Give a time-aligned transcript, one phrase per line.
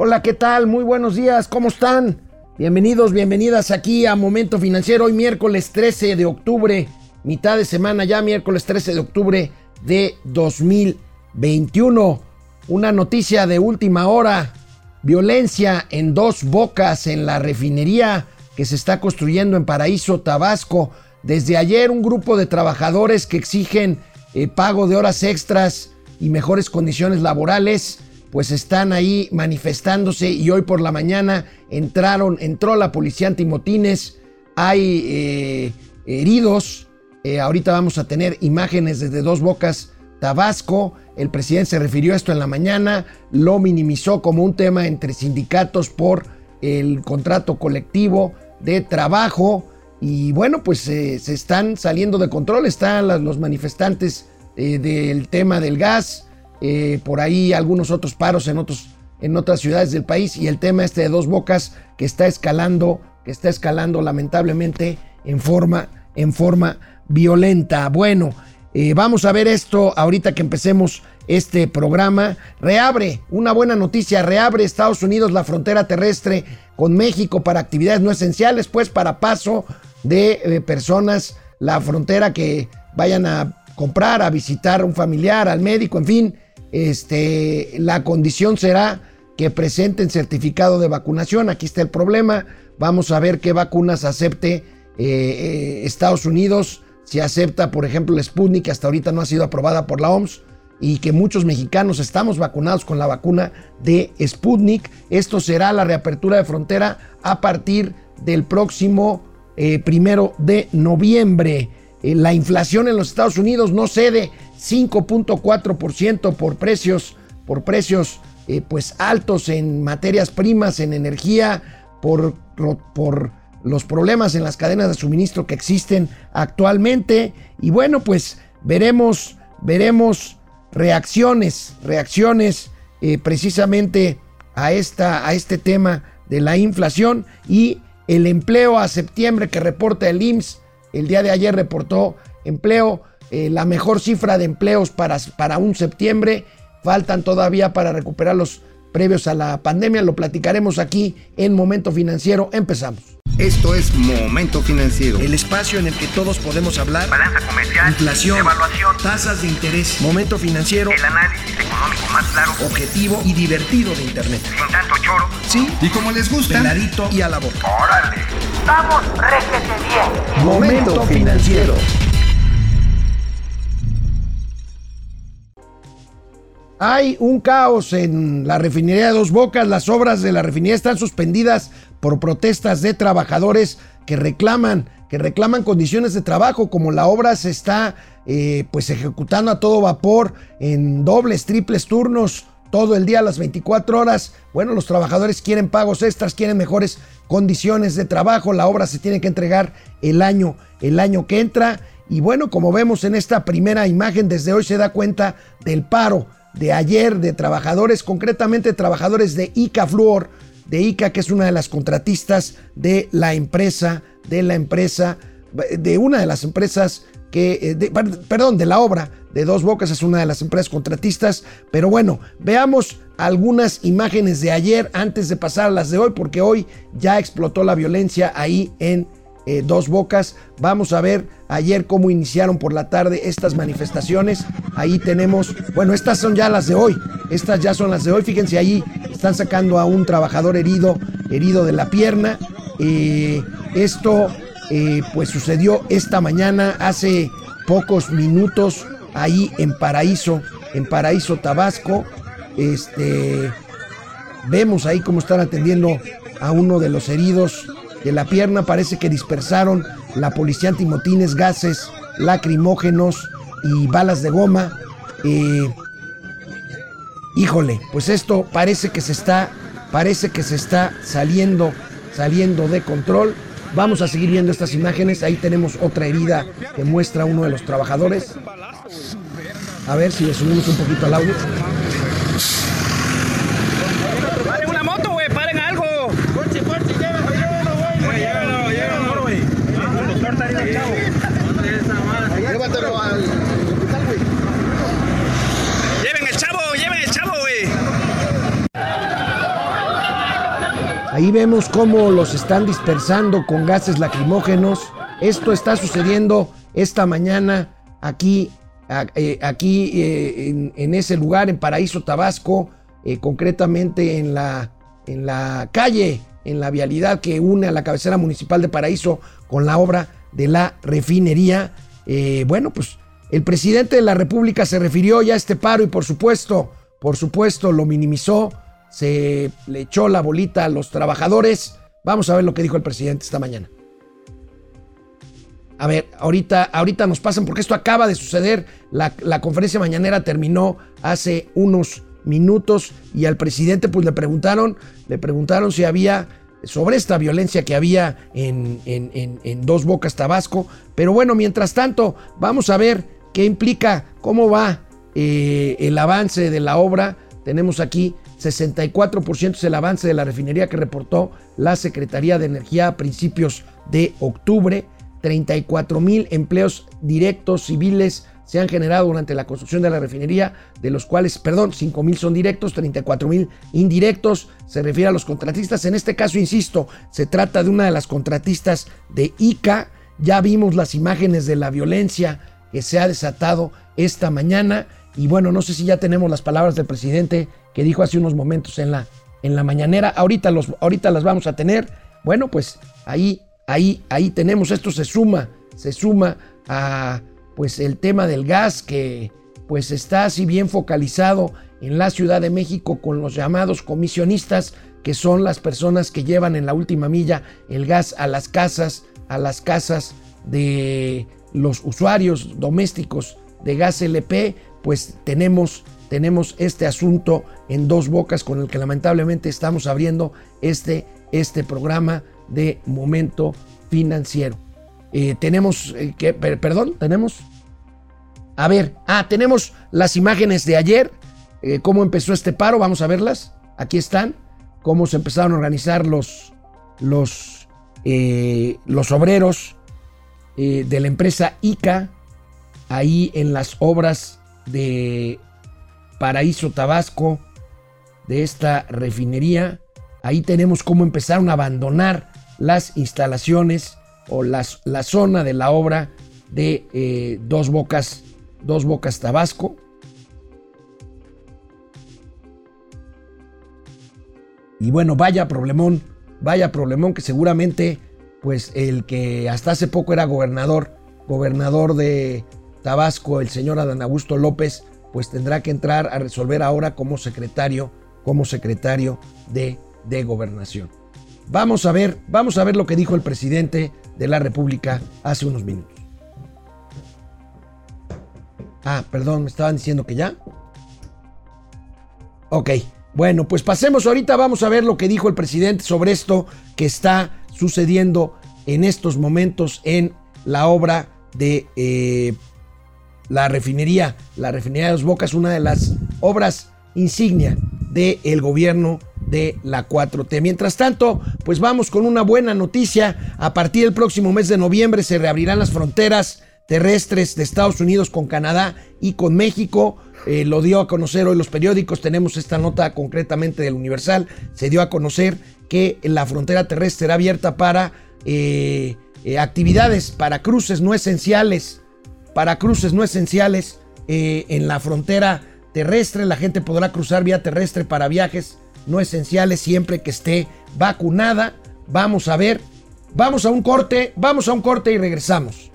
[0.00, 0.68] Hola, ¿qué tal?
[0.68, 2.20] Muy buenos días, ¿cómo están?
[2.56, 6.86] Bienvenidos, bienvenidas aquí a Momento Financiero, hoy miércoles 13 de octubre,
[7.24, 9.50] mitad de semana ya, miércoles 13 de octubre
[9.82, 12.22] de 2021.
[12.68, 14.52] Una noticia de última hora,
[15.02, 20.92] violencia en dos bocas en la refinería que se está construyendo en Paraíso, Tabasco.
[21.24, 23.98] Desde ayer un grupo de trabajadores que exigen
[24.32, 27.98] eh, pago de horas extras y mejores condiciones laborales,
[28.30, 34.18] pues están ahí manifestándose y hoy por la mañana entraron, entró la policía antimotines,
[34.56, 35.72] hay eh,
[36.06, 36.88] heridos,
[37.24, 42.16] eh, ahorita vamos a tener imágenes desde Dos Bocas, Tabasco, el presidente se refirió a
[42.16, 46.24] esto en la mañana, lo minimizó como un tema entre sindicatos por
[46.60, 49.64] el contrato colectivo de trabajo
[50.00, 54.26] y bueno, pues se están saliendo de control, están los manifestantes
[54.60, 56.27] eh, del tema del gas,
[56.60, 58.88] eh, por ahí algunos otros paros en, otros,
[59.20, 63.00] en otras ciudades del país y el tema este de dos bocas que está escalando,
[63.24, 66.78] que está escalando lamentablemente en forma, en forma
[67.08, 67.88] violenta.
[67.88, 68.30] Bueno,
[68.74, 72.36] eh, vamos a ver esto ahorita que empecemos este programa.
[72.60, 78.10] Reabre, una buena noticia, reabre Estados Unidos la frontera terrestre con México para actividades no
[78.10, 79.64] esenciales, pues para paso
[80.02, 85.98] de personas, la frontera que vayan a comprar, a visitar a un familiar, al médico,
[85.98, 86.34] en fin,
[86.72, 89.02] este, la condición será
[89.36, 91.48] que presenten certificado de vacunación.
[91.48, 92.46] Aquí está el problema.
[92.78, 94.64] Vamos a ver qué vacunas acepte eh,
[94.98, 96.82] eh, Estados Unidos.
[97.04, 100.42] Si acepta, por ejemplo, Sputnik, que hasta ahorita no ha sido aprobada por la OMS,
[100.80, 104.90] y que muchos mexicanos estamos vacunados con la vacuna de Sputnik.
[105.10, 109.22] Esto será la reapertura de frontera a partir del próximo
[109.56, 111.70] eh, primero de noviembre.
[112.02, 118.62] Eh, la inflación en los Estados Unidos no cede 5.4% por precios, por precios eh,
[118.66, 122.34] pues altos en materias primas, en energía, por,
[123.64, 127.34] los problemas en las cadenas de suministro que existen actualmente.
[127.60, 130.38] Y bueno, pues veremos, veremos
[130.72, 132.70] reacciones, reacciones
[133.00, 134.18] eh, precisamente
[134.54, 140.08] a, esta, a este tema de la inflación y el empleo a septiembre que reporta
[140.08, 140.60] el IMSS
[140.92, 145.74] el día de ayer reportó empleo, eh, la mejor cifra de empleos para, para un
[145.74, 146.44] septiembre.
[146.82, 148.62] Faltan todavía para recuperar los
[148.92, 150.02] previos a la pandemia.
[150.02, 152.48] Lo platicaremos aquí en Momento Financiero.
[152.52, 153.17] Empezamos.
[153.36, 155.18] Esto es Momento Financiero.
[155.18, 157.08] El espacio en el que todos podemos hablar.
[157.08, 157.88] Balanza comercial.
[157.88, 158.38] Inflación.
[158.38, 158.96] Evaluación.
[159.02, 160.00] Tasas de interés.
[160.00, 160.90] Momento Financiero.
[160.90, 162.52] El análisis económico más claro.
[162.64, 164.40] Objetivo y divertido de Internet.
[164.42, 165.28] Sin tanto choro.
[165.46, 165.68] Sí.
[165.80, 166.58] Y como les gusta.
[166.58, 167.58] Peladito y a la boca.
[167.80, 168.16] Órale.
[168.66, 170.44] Vamos, réjete bien.
[170.44, 171.74] Momento Financiero.
[176.80, 179.66] Hay un caos en la refinería de Dos Bocas.
[179.66, 185.62] Las obras de la refinería están suspendidas por protestas de trabajadores que reclaman, que reclaman
[185.62, 187.94] condiciones de trabajo, como la obra se está
[188.26, 193.98] eh, pues ejecutando a todo vapor en dobles, triples turnos todo el día, las 24
[193.98, 194.34] horas.
[194.52, 198.52] Bueno, los trabajadores quieren pagos extras, quieren mejores condiciones de trabajo.
[198.52, 199.72] La obra se tiene que entregar
[200.02, 201.80] el año, el año que entra.
[202.08, 206.26] Y bueno, como vemos en esta primera imagen, desde hoy se da cuenta del paro
[206.54, 210.30] de ayer de trabajadores, concretamente trabajadores de ICA Fluor,
[210.68, 215.18] de ICA, que es una de las contratistas de la empresa, de la empresa,
[215.52, 217.90] de una de las empresas que, eh,
[218.28, 221.44] perdón, de la obra de Dos Bocas, es una de las empresas contratistas.
[221.70, 226.40] Pero bueno, veamos algunas imágenes de ayer antes de pasar a las de hoy, porque
[226.40, 229.08] hoy ya explotó la violencia ahí en
[229.48, 230.36] eh, Dos Bocas.
[230.60, 234.44] Vamos a ver ayer cómo iniciaron por la tarde estas manifestaciones.
[234.76, 236.94] Ahí tenemos, bueno, estas son ya las de hoy.
[237.30, 238.22] Estas ya son las de hoy.
[238.22, 240.98] Fíjense ahí, están sacando a un trabajador herido,
[241.30, 242.38] herido de la pierna.
[242.78, 243.42] Eh,
[243.74, 244.28] esto
[244.70, 247.30] eh, pues sucedió esta mañana, hace
[247.66, 250.42] pocos minutos, ahí en Paraíso,
[250.74, 252.04] en Paraíso, Tabasco.
[252.58, 253.50] Este,
[254.48, 255.98] vemos ahí cómo están atendiendo
[256.38, 257.66] a uno de los heridos
[258.04, 258.62] de la pierna.
[258.62, 259.84] Parece que dispersaron
[260.14, 263.30] la policía antimotines, gases lacrimógenos
[263.62, 264.78] y balas de goma.
[265.24, 265.68] Eh,
[267.36, 269.50] híjole, pues esto parece que se está,
[269.90, 271.72] parece que se está saliendo,
[272.14, 273.34] saliendo de control.
[273.74, 275.22] Vamos a seguir viendo estas imágenes.
[275.22, 278.34] Ahí tenemos otra herida que muestra uno de los trabajadores.
[279.86, 281.34] A ver si le subimos un poquito al audio.
[284.46, 285.28] ¡Paren una moto, güey!
[285.28, 285.84] ¡Paren algo!
[286.34, 286.92] ¡Fuerza, fuerza!
[286.98, 289.22] ¡Llévenlo, llévenlo, llévenlo!
[289.22, 289.40] güey!
[290.20, 290.94] ¡Corta ahí del chavo!
[292.78, 294.18] Llévatelo al hospital, güey.
[296.02, 296.58] ¡Lleven el chavo!
[296.76, 297.72] ¡Lleven el chavo, güey!
[301.12, 304.80] Ahí vemos cómo los están dispersando con gases lacrimógenos.
[305.20, 308.52] Esto está sucediendo esta mañana aquí,
[309.16, 312.70] eh, aquí eh, en, en ese lugar, en Paraíso, Tabasco,
[313.04, 314.70] eh, concretamente en la,
[315.06, 319.66] en la calle, en la vialidad que une a la cabecera municipal de Paraíso con
[319.66, 321.72] la obra de la refinería.
[322.08, 322.98] Eh, bueno, pues
[323.30, 327.16] el presidente de la República se refirió ya a este paro y por supuesto, por
[327.16, 328.50] supuesto, lo minimizó,
[328.90, 331.76] se le echó la bolita a los trabajadores.
[332.04, 333.70] Vamos a ver lo que dijo el presidente esta mañana.
[335.76, 338.66] A ver, ahorita, ahorita nos pasan porque esto acaba de suceder.
[338.90, 344.76] La, la conferencia mañanera terminó hace unos minutos y al presidente pues le preguntaron,
[345.06, 346.26] le preguntaron si había
[346.64, 350.66] sobre esta violencia que había en, en- en- Dos Bocas, Tabasco.
[350.94, 354.80] Pero bueno, mientras tanto, vamos a ver qué implica, cómo va
[355.14, 357.16] eh, el avance de la obra.
[357.44, 362.88] Tenemos aquí 64% es el avance de la refinería que reportó la Secretaría de Energía
[362.88, 364.84] a principios de octubre.
[365.20, 370.90] 34 mil empleos directos civiles se han generado durante la construcción de la refinería, de
[370.90, 374.48] los cuales, perdón, 5 mil son directos, 34 mil indirectos.
[374.66, 375.84] Se refiere a los contratistas.
[375.84, 379.90] En este caso, insisto, se trata de una de las contratistas de ICA.
[380.18, 382.40] Ya vimos las imágenes de la violencia
[382.72, 384.86] que se ha desatado esta mañana.
[385.14, 388.34] Y bueno, no sé si ya tenemos las palabras del presidente que dijo hace unos
[388.34, 389.06] momentos en la,
[389.42, 390.08] en la mañanera.
[390.08, 391.90] Ahorita, los, ahorita las vamos a tener.
[392.24, 394.70] Bueno, pues ahí, ahí, ahí tenemos.
[394.70, 397.20] Esto se suma, se suma a
[397.58, 399.32] pues el tema del gas que
[399.66, 405.12] pues está así bien focalizado en la Ciudad de México con los llamados comisionistas que
[405.12, 409.38] son las personas que llevan en la última milla el gas a las casas, a
[409.38, 410.14] las casas
[410.44, 414.54] de los usuarios domésticos de gas LP,
[414.84, 420.32] pues tenemos, tenemos este asunto en dos bocas con el que lamentablemente estamos abriendo
[420.62, 423.52] este, este programa de momento
[423.90, 424.67] financiero.
[425.12, 426.14] Eh, tenemos, eh,
[426.60, 427.40] perdón, tenemos,
[428.56, 431.12] a ver, ah, tenemos las imágenes de ayer,
[431.62, 434.34] eh, cómo empezó este paro, vamos a verlas, aquí están,
[434.82, 436.52] cómo se empezaron a organizar los,
[437.00, 437.68] los,
[438.04, 439.74] eh, los obreros
[440.56, 442.10] de la empresa ICA,
[442.88, 445.38] ahí en las obras de
[446.18, 447.38] Paraíso Tabasco,
[448.26, 449.80] de esta refinería.
[450.24, 453.97] Ahí tenemos cómo empezaron a abandonar las instalaciones
[454.28, 456.10] o las, la zona de la obra
[456.50, 458.24] de eh, Dos Bocas,
[458.62, 459.76] Dos Bocas Tabasco.
[464.80, 466.00] Y bueno, vaya problemón,
[466.40, 467.98] vaya problemón que seguramente,
[468.40, 470.96] pues el que hasta hace poco era gobernador,
[471.26, 472.44] gobernador de
[472.82, 477.90] Tabasco, el señor Adán Augusto López, pues tendrá que entrar a resolver ahora como secretario,
[478.24, 479.18] como secretario
[479.52, 480.88] de, de gobernación.
[481.50, 485.46] Vamos a ver, vamos a ver lo que dijo el presidente de la República hace
[485.46, 485.96] unos minutos.
[488.84, 490.34] Ah, perdón, me estaban diciendo que ya.
[492.50, 492.70] Ok,
[493.14, 496.86] bueno, pues pasemos ahorita, vamos a ver lo que dijo el presidente sobre esto que
[496.86, 502.34] está sucediendo en estos momentos en la obra de eh,
[503.28, 507.56] la refinería, la refinería de Dos Bocas, una de las obras insignia
[507.90, 508.98] del gobierno
[509.30, 510.40] de la 4T.
[510.40, 513.34] Mientras tanto, pues vamos con una buena noticia.
[513.38, 518.10] A partir del próximo mes de noviembre se reabrirán las fronteras terrestres de Estados Unidos
[518.10, 519.96] con Canadá y con México.
[520.26, 522.00] Eh, lo dio a conocer hoy los periódicos.
[522.00, 524.28] Tenemos esta nota concretamente del Universal.
[524.52, 527.92] Se dio a conocer que la frontera terrestre será abierta para
[528.24, 531.80] eh, eh, actividades, para cruces no esenciales,
[532.34, 533.80] para cruces no esenciales
[534.10, 535.42] en la frontera
[535.74, 536.24] terrestre.
[536.24, 538.56] La gente podrá cruzar vía terrestre para viajes
[538.88, 541.54] no esenciales siempre que esté vacunada.
[541.86, 542.60] Vamos a ver.
[543.14, 545.70] Vamos a un corte, vamos a un corte y regresamos.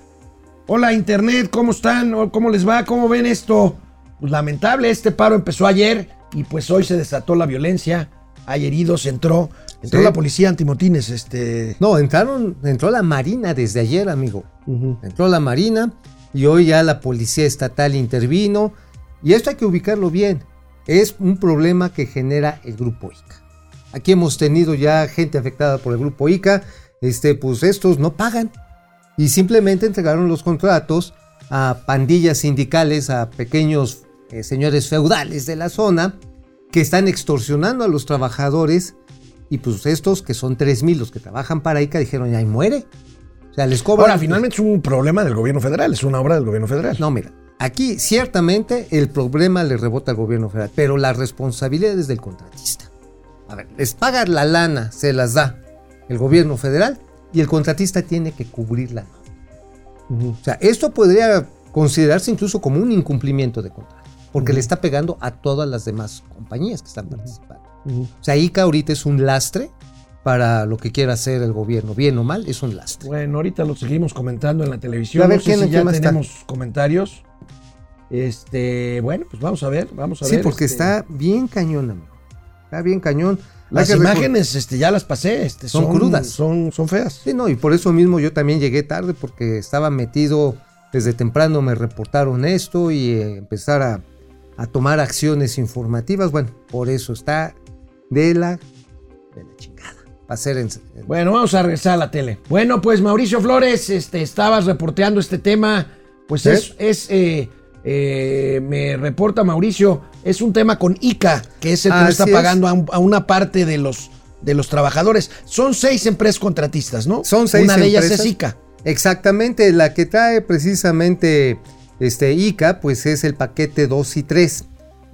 [0.67, 2.29] Hola Internet, ¿cómo están?
[2.29, 2.85] ¿Cómo les va?
[2.85, 3.75] ¿Cómo ven esto?
[4.19, 8.09] Pues lamentable, este paro empezó ayer y pues hoy se desató la violencia.
[8.45, 9.49] Hay heridos, entró,
[9.81, 10.05] entró Sí.
[10.05, 11.75] la policía antimotines, este...
[11.79, 14.43] No, entraron, entró la Marina desde ayer, amigo.
[15.01, 15.91] Entró la Marina
[16.33, 18.73] y hoy ya la Policía Estatal intervino.
[19.23, 20.43] Y esto hay que ubicarlo bien.
[20.87, 23.41] Es un problema que genera el Grupo ICA.
[23.93, 26.63] Aquí hemos tenido ya gente afectada por el Grupo ICA.
[27.01, 28.51] Este, pues estos no pagan.
[29.17, 31.13] Y simplemente entregaron los contratos
[31.49, 36.15] a pandillas sindicales, a pequeños eh, señores feudales de la zona
[36.71, 38.95] que están extorsionando a los trabajadores.
[39.49, 42.85] Y pues estos, que son 3.000 los que trabajan para ICA, dijeron, ya ahí muere.
[43.51, 44.09] O sea, les cobran.
[44.09, 46.97] Ahora, finalmente es un problema del gobierno federal, es una obra del gobierno federal.
[46.99, 52.07] No, mira, aquí ciertamente el problema le rebota al gobierno federal, pero la responsabilidad es
[52.07, 52.85] del contratista.
[53.49, 55.59] A ver, les paga la lana, se las da
[56.09, 56.99] el gobierno federal
[57.31, 59.05] y el contratista tiene que cubrirla.
[60.09, 65.17] O sea, esto podría considerarse incluso como un incumplimiento de contrato, porque le está pegando
[65.21, 67.63] a todas las demás compañías que están participando.
[67.85, 69.69] O sea, ICA ahorita es un lastre
[70.23, 73.07] para lo que quiera hacer el gobierno, bien o mal, es un lastre.
[73.09, 75.23] Bueno, ahorita lo seguimos comentando en la televisión.
[75.23, 75.91] A ver, no sé ¿quién- si ya está?
[75.91, 77.23] tenemos comentarios.
[78.17, 80.43] Este, bueno, pues vamos a ver, vamos a Sí, ver.
[80.43, 82.07] porque este, está bien cañón, amigo.
[82.65, 83.39] Está bien cañón.
[83.71, 86.27] Las imágenes, este, ya las pasé, este, Son crudas.
[86.27, 87.21] Son, son feas.
[87.23, 90.55] Sí, no, y por eso mismo yo también llegué tarde porque estaba metido
[90.91, 94.01] desde temprano, me reportaron esto y eh, empezar a,
[94.57, 96.29] a tomar acciones informativas.
[96.29, 97.55] Bueno, por eso está
[98.11, 98.57] de la,
[99.35, 99.95] de la chingada.
[100.29, 102.37] Va a ser en, en- Bueno, vamos a regresar a la tele.
[102.47, 105.87] Bueno, pues Mauricio Flores, este, estabas reporteando este tema.
[106.27, 106.49] Pues ¿Sí?
[106.49, 107.49] es, es eh,
[107.83, 112.23] eh, me reporta Mauricio, es un tema con ICA, que es el que no está
[112.25, 112.31] es.
[112.31, 114.09] pagando a, un- a una parte de los,
[114.41, 115.31] de los trabajadores.
[115.45, 117.23] Son seis empresas contratistas, ¿no?
[117.23, 118.57] Son seis Una de ellas es ICA.
[118.85, 121.57] Exactamente, la que trae precisamente
[121.99, 124.65] este ICA, pues es el paquete 2 y 3.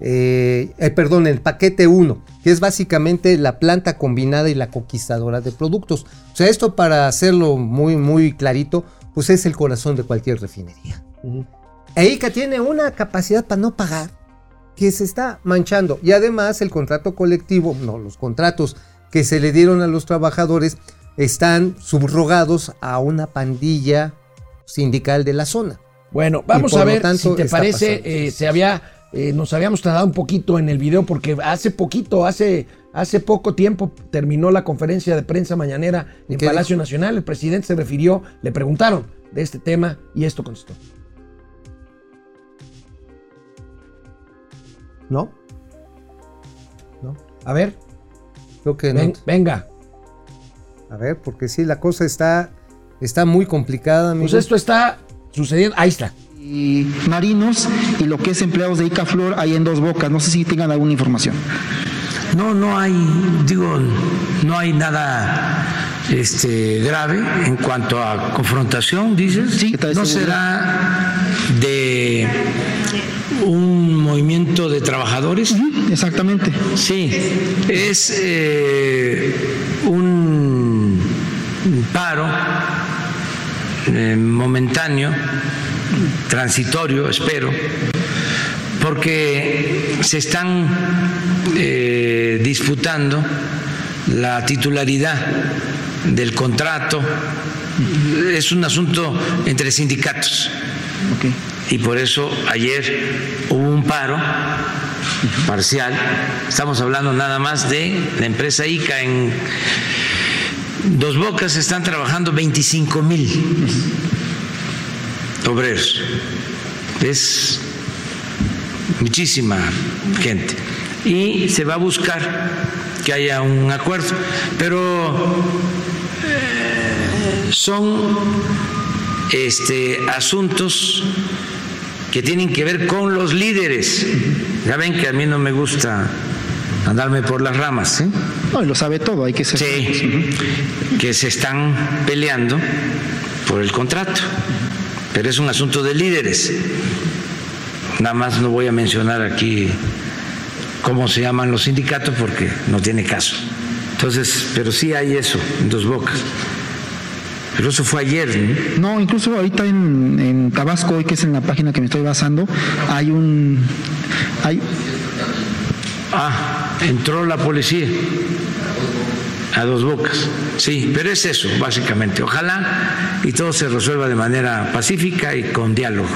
[0.02, 5.42] Eh, eh, perdón, el paquete 1, que es básicamente la planta combinada y la conquistadora
[5.42, 6.06] de productos.
[6.34, 11.04] O sea, esto para hacerlo muy, muy clarito, pues es el corazón de cualquier refinería.
[12.04, 14.10] ICA tiene una capacidad para no pagar
[14.76, 16.00] que se está manchando.
[16.02, 18.78] Y además el contrato colectivo, no, los contratos
[19.12, 20.78] que se le dieron a los trabajadores
[21.18, 24.14] están subrogados a una pandilla
[24.66, 25.80] sindical de la zona.
[26.12, 30.06] Bueno, vamos a ver tanto si te parece, eh, se había, eh, nos habíamos tardado
[30.06, 35.16] un poquito en el video porque hace poquito, hace, hace poco tiempo terminó la conferencia
[35.16, 37.18] de prensa mañanera ¿Y en Palacio Nacional.
[37.18, 40.74] El presidente se refirió, le preguntaron de este tema y esto contestó.
[45.10, 45.32] ¿No?
[47.02, 47.16] ¿No?
[47.46, 47.76] A ver,
[48.64, 49.00] Creo que no.
[49.00, 49.68] ven- venga.
[50.92, 52.52] A ver, porque sí, la cosa está,
[53.02, 54.26] está muy complicada, amigo.
[54.30, 54.98] Pues esto está
[55.32, 55.76] sucediendo.
[55.78, 56.14] Ahí está.
[56.42, 57.68] y marinos
[58.00, 60.10] y lo que es empleados de Icaflor hay en dos bocas.
[60.10, 61.36] No sé si tengan alguna información.
[62.36, 62.94] No, no hay,
[63.46, 63.78] digo,
[64.46, 65.66] no hay nada
[66.12, 69.56] este, grave en cuanto a confrontación, dices.
[69.56, 70.36] Sí, ¿qué tal no seguridad?
[70.36, 71.29] será
[73.46, 75.56] un movimiento de trabajadores.
[75.92, 76.52] Exactamente.
[76.76, 77.12] Sí,
[77.68, 79.36] es eh,
[79.86, 81.00] un
[81.94, 82.28] paro
[83.88, 85.12] eh, momentáneo,
[86.28, 87.50] transitorio, espero,
[88.82, 90.68] porque se están
[91.56, 93.24] eh, disputando
[94.16, 95.16] la titularidad
[96.06, 97.02] del contrato.
[98.34, 100.50] Es un asunto entre sindicatos
[101.16, 101.49] Ok.
[101.70, 104.18] Y por eso ayer hubo un paro
[105.46, 105.94] parcial.
[106.48, 109.32] Estamos hablando nada más de la empresa ICA en
[110.98, 113.30] Dos Bocas están trabajando 25 mil
[115.48, 116.02] obreros.
[117.02, 117.60] Es
[119.00, 119.58] muchísima
[120.22, 120.56] gente.
[121.06, 122.50] Y se va a buscar
[123.06, 124.16] que haya un acuerdo.
[124.58, 125.44] Pero
[126.26, 128.18] eh, son
[129.32, 131.04] este, asuntos
[132.12, 134.06] que tienen que ver con los líderes.
[134.66, 136.10] Ya ven que a mí no me gusta
[136.86, 138.08] andarme por las ramas, ¿eh?
[138.52, 139.60] No, y lo sabe todo, hay que ser.
[139.60, 140.30] Sí,
[141.00, 141.76] que se están
[142.06, 142.60] peleando
[143.48, 144.22] por el contrato,
[145.14, 146.52] pero es un asunto de líderes.
[148.00, 149.70] Nada más no voy a mencionar aquí
[150.82, 153.36] cómo se llaman los sindicatos porque no tiene caso.
[153.92, 156.18] Entonces, pero sí hay eso en dos bocas.
[157.58, 158.94] Pero eso fue ayer, ¿no?
[158.94, 162.02] No, incluso ahorita en, en Tabasco, hoy que es en la página que me estoy
[162.02, 162.48] basando,
[162.90, 163.60] hay un.
[164.44, 164.60] Hay,
[166.12, 167.86] Ah, entró la policía
[169.56, 170.28] a dos bocas.
[170.58, 172.24] Sí, pero es eso, básicamente.
[172.24, 176.10] Ojalá y todo se resuelva de manera pacífica y con diálogo.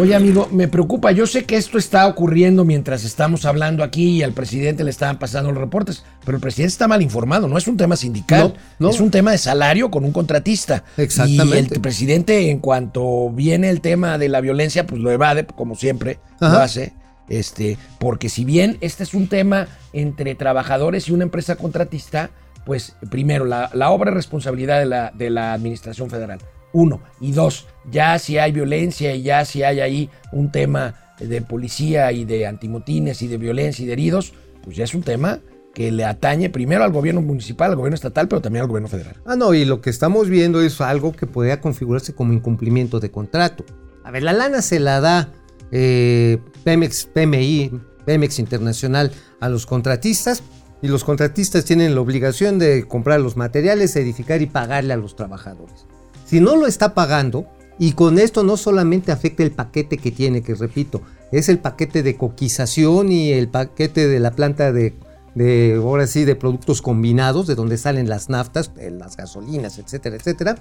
[0.00, 1.12] Oye, amigo, me preocupa.
[1.12, 5.18] Yo sé que esto está ocurriendo mientras estamos hablando aquí y al presidente le estaban
[5.18, 7.48] pasando los reportes, pero el presidente está mal informado.
[7.48, 8.90] No es un tema sindical, No, no.
[8.94, 10.84] es un tema de salario con un contratista.
[10.96, 11.74] Exactamente.
[11.74, 15.74] Y el presidente, en cuanto viene el tema de la violencia, pues lo evade, como
[15.74, 16.94] siempre lo hace.
[17.28, 22.30] Este, porque si bien este es un tema entre trabajadores y una empresa contratista,
[22.64, 26.40] pues primero, la, la obra es responsabilidad de la, de la administración federal.
[26.72, 27.00] Uno.
[27.20, 32.12] Y dos, ya si hay violencia y ya si hay ahí un tema de policía
[32.12, 35.40] y de antimotines y de violencia y de heridos, pues ya es un tema
[35.74, 39.16] que le atañe primero al gobierno municipal, al gobierno estatal, pero también al gobierno federal.
[39.24, 43.10] Ah, no, y lo que estamos viendo es algo que podría configurarse como incumplimiento de
[43.10, 43.64] contrato.
[44.04, 45.32] A ver, la lana se la da
[45.70, 47.70] eh, Pemex, PMI,
[48.04, 50.42] Pemex Internacional a los contratistas
[50.82, 55.14] y los contratistas tienen la obligación de comprar los materiales, edificar y pagarle a los
[55.14, 55.86] trabajadores.
[56.30, 60.42] Si no lo está pagando, y con esto no solamente afecta el paquete que tiene,
[60.42, 64.94] que repito, es el paquete de coquización y el paquete de la planta de,
[65.34, 70.14] de ahora sí, de productos combinados, de donde salen las naftas, eh, las gasolinas, etcétera,
[70.14, 70.54] etcétera.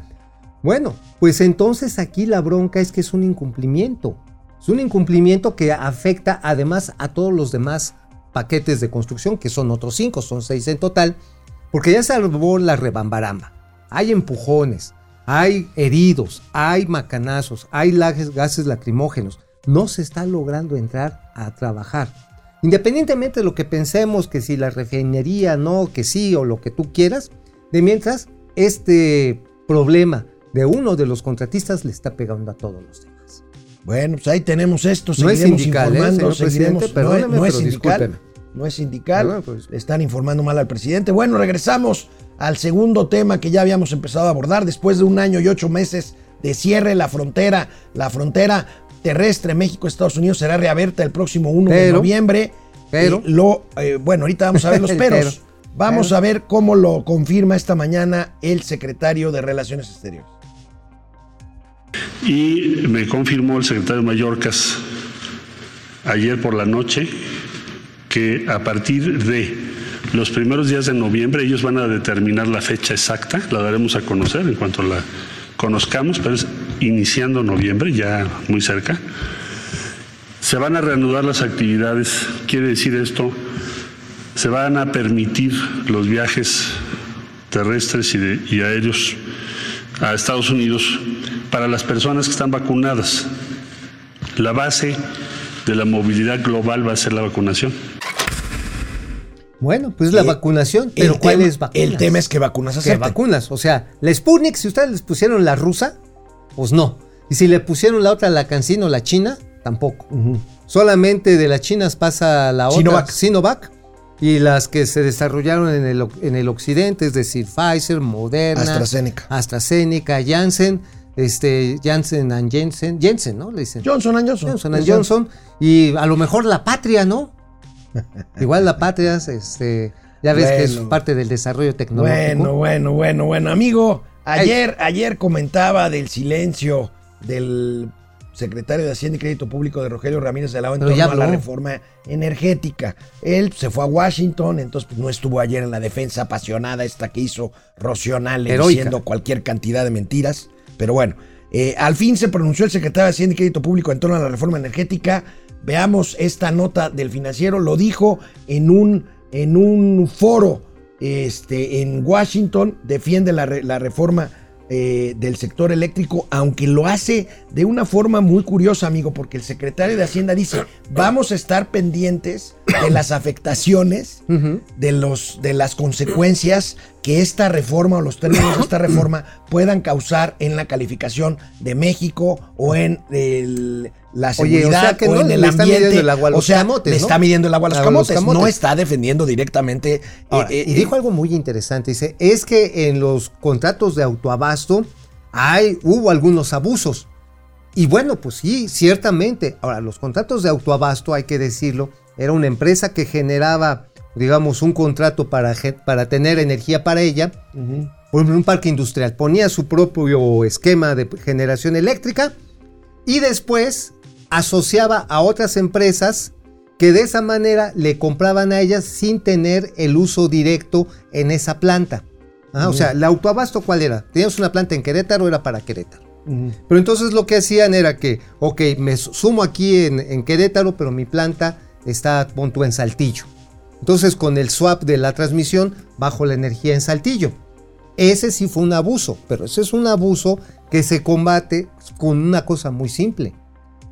[0.64, 4.18] Bueno, pues entonces aquí la bronca es que es un incumplimiento.
[4.60, 7.94] Es un incumplimiento que afecta además a todos los demás
[8.34, 11.16] paquetes de construcción, que son otros cinco, son seis en total,
[11.72, 13.54] porque ya se la rebambaramba.
[13.92, 14.96] Hay empujones,
[15.32, 19.38] hay heridos, hay macanazos, hay gases, gases lacrimógenos.
[19.68, 22.08] No se está logrando entrar a trabajar.
[22.64, 26.72] Independientemente de lo que pensemos, que si la refinería no, que sí o lo que
[26.72, 27.30] tú quieras,
[27.72, 33.02] de mientras este problema de uno de los contratistas le está pegando a todos los
[33.04, 33.44] demás.
[33.86, 35.14] Bueno, pues ahí tenemos esto.
[35.20, 36.80] No es sindical, ¿eh, informando, señor presidente?
[36.80, 38.00] no, es- Perdóneme, no es pero sindical.
[38.02, 38.29] discúlpeme.
[38.54, 39.28] No es sindical.
[39.28, 39.70] Perdón, pues.
[39.70, 41.12] Le están informando mal al presidente.
[41.12, 44.66] Bueno, regresamos al segundo tema que ya habíamos empezado a abordar.
[44.66, 48.66] Después de un año y ocho meses de cierre, la frontera, la frontera
[49.04, 52.52] terrestre México-Estados Unidos será reabierta el próximo 1 de noviembre.
[52.92, 55.42] pero- Eh, lo, eh, bueno, ahorita vamos a ver los peros.
[55.42, 55.76] pero.
[55.78, 56.18] vamos Pero.
[56.18, 60.28] a ver cómo lo confirma esta mañana el secretario de Relaciones Exteriores.
[62.24, 64.76] Y me confirmó el secretario Mallorcas
[66.06, 67.08] ayer por la noche
[68.10, 69.56] que a partir de
[70.14, 74.02] los primeros días de noviembre ellos van a determinar la fecha exacta, la daremos a
[74.02, 75.00] conocer en cuanto la
[75.56, 76.48] conozcamos, pero es
[76.80, 79.00] iniciando noviembre, ya muy cerca.
[80.42, 83.32] Se van a reanudar las actividades, quiere decir esto,
[84.36, 85.54] se van a permitir
[85.88, 86.68] los viajes
[87.50, 89.16] terrestres y, de- y aéreos
[90.02, 91.00] a Estados Unidos
[91.52, 93.28] para las personas que están vacunadas.
[94.38, 94.96] La base
[95.66, 97.74] de la movilidad global va a ser la vacunación.
[99.60, 101.90] Bueno, pues la Eh, vacunación, pero el ¿cuáles tema- vacunas?
[101.92, 103.00] El tema es que vacunas ¿Qué aceptan.
[103.02, 103.52] vacunas?
[103.52, 105.96] O sea, la Sputnik, si ustedes les pusieron la rusa,
[106.56, 106.98] pues no.
[107.30, 110.08] Y si le pusieron la otra, la Cancino, la china, tampoco.
[110.66, 113.10] Solamente de las chinas pasa la otra, Sinovac.
[113.10, 113.72] Sinovac.
[114.22, 119.26] Y las que se desarrollaron en el, en el occidente, es decir, Pfizer, Moderna, AstraZeneca.
[119.30, 120.82] AstraZeneca, Janssen,
[121.16, 123.52] este, Janssen and Jensen, Jensen, ¿no?
[123.52, 123.82] Le dicen.
[123.86, 124.50] Johnson and Johnson.
[124.52, 125.30] Johnson and Johnson.
[125.62, 127.32] Y a lo mejor la patria, ¿no?
[128.40, 132.18] Igual la patria, este, ya ves que es parte del desarrollo tecnológico.
[132.18, 133.52] Bueno, bueno, bueno, bueno.
[133.52, 137.90] Amigo, ayer, ayer comentaba del silencio del
[138.40, 141.16] secretario de Hacienda y Crédito Público de Rogelio Ramírez de la O en torno a
[141.16, 142.96] la reforma energética.
[143.22, 147.10] Él se fue a Washington, entonces pues, no estuvo ayer en la defensa apasionada esta
[147.10, 148.70] que hizo Rocionale Heroica.
[148.70, 150.50] diciendo cualquier cantidad de mentiras.
[150.78, 151.16] Pero bueno,
[151.52, 154.20] eh, al fin se pronunció el secretario de Hacienda y Crédito Público en torno a
[154.20, 155.24] la reforma energética.
[155.64, 157.60] Veamos esta nota del financiero.
[157.60, 160.62] Lo dijo en un, en un foro
[161.00, 162.78] este, en Washington.
[162.84, 164.30] Defiende la, la reforma
[164.72, 169.42] eh, del sector eléctrico, aunque lo hace de una forma muy curiosa, amigo, porque el
[169.42, 175.76] secretario de Hacienda dice, vamos a estar pendientes de las afectaciones de, los, de las
[175.76, 181.38] consecuencias que esta reforma o los términos de esta reforma puedan causar en la calificación
[181.60, 185.46] de México o en el- la Oye, o seguridad sea que o no en el
[185.46, 186.00] ambiente.
[186.00, 187.06] el agua a o sea, camotes, le ¿no?
[187.06, 188.24] está midiendo el agua a los camotes.
[188.24, 190.02] No está defendiendo directamente.
[190.32, 194.02] Ahora, eh, y eh, dijo algo muy interesante, dice, es que en los contratos de
[194.02, 194.84] autoabasto
[195.32, 197.08] hay, hubo algunos abusos.
[197.76, 199.58] Y bueno, pues sí, ciertamente.
[199.62, 204.74] Ahora, los contratos de autoabasto, hay que decirlo, era una empresa que generaba, digamos, un
[204.74, 205.56] contrato para,
[205.86, 207.32] para tener energía para ella,
[208.12, 212.34] por ejemplo, un parque industrial, ponía su propio esquema de generación eléctrica
[213.06, 213.94] y después
[214.30, 216.34] asociaba a otras empresas
[216.78, 221.60] que de esa manera le compraban a ellas sin tener el uso directo en esa
[221.60, 222.04] planta.
[222.54, 224.06] Ah, O sea, el autoabasto, ¿cuál era?
[224.12, 226.04] Tenías una planta en Querétaro, era para Querétaro.
[226.68, 230.92] Pero entonces lo que hacían era que, ok, me sumo aquí en, en Querétaro, pero
[230.92, 233.26] mi planta está, pon tú, en Saltillo.
[233.80, 237.32] Entonces con el swap de la transmisión, bajo la energía en Saltillo.
[237.98, 240.40] Ese sí fue un abuso, pero ese es un abuso
[240.72, 243.34] que se combate con una cosa muy simple,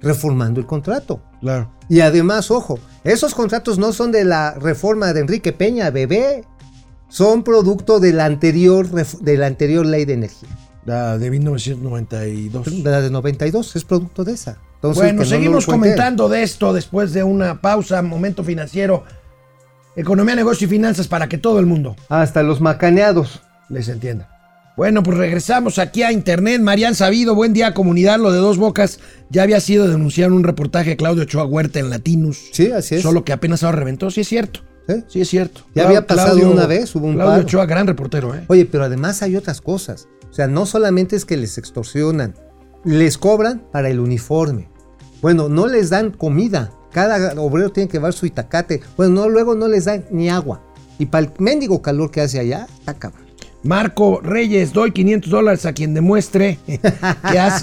[0.02, 1.21] reformando el contrato.
[1.41, 1.71] Claro.
[1.89, 6.45] Y además, ojo, esos contratos no son de la reforma de Enrique Peña, bebé,
[7.10, 10.50] son producto de la anterior, de la anterior ley de energía.
[10.86, 12.84] La de 1992.
[12.84, 14.58] De la de 92, es producto de esa.
[14.78, 19.04] Entonces, bueno, no seguimos comentando de esto después de una pausa, momento financiero,
[19.96, 23.42] economía, negocio y finanzas para que todo el mundo Hasta los macaneados.
[23.70, 24.30] les entienda.
[24.78, 26.62] Bueno, pues regresamos aquí a Internet.
[26.62, 28.20] Marian Sabido, buen día comunidad.
[28.20, 29.00] Lo de Dos Bocas
[29.32, 32.50] ya había sido denunciado en un reportaje de Claudio Ochoa Huerta en Latinus.
[32.52, 33.02] Sí, así es.
[33.02, 34.12] Solo que apenas ahora reventó.
[34.12, 34.60] Sí es cierto.
[34.88, 35.04] ¿Sí?
[35.08, 35.62] Sí es cierto.
[35.74, 37.44] Ya había pasado Claudio- una vez, hubo un Claudio paro.
[37.44, 38.44] Ochoa, gran reportero, ¿eh?
[38.50, 40.08] Oye, pero además hay otras cosas.
[40.30, 42.36] O sea, no solamente es que les extorsionan,
[42.84, 44.70] les cobran para el uniforme.
[45.22, 46.72] Bueno, no les dan comida.
[46.92, 48.82] Cada obrero tiene que llevar su itacate.
[48.96, 50.62] Bueno, no, luego no les dan ni agua.
[51.00, 53.27] Y para el mendigo calor que hace allá, está.
[53.67, 56.58] Marco Reyes, doy 500 dólares a quien demuestre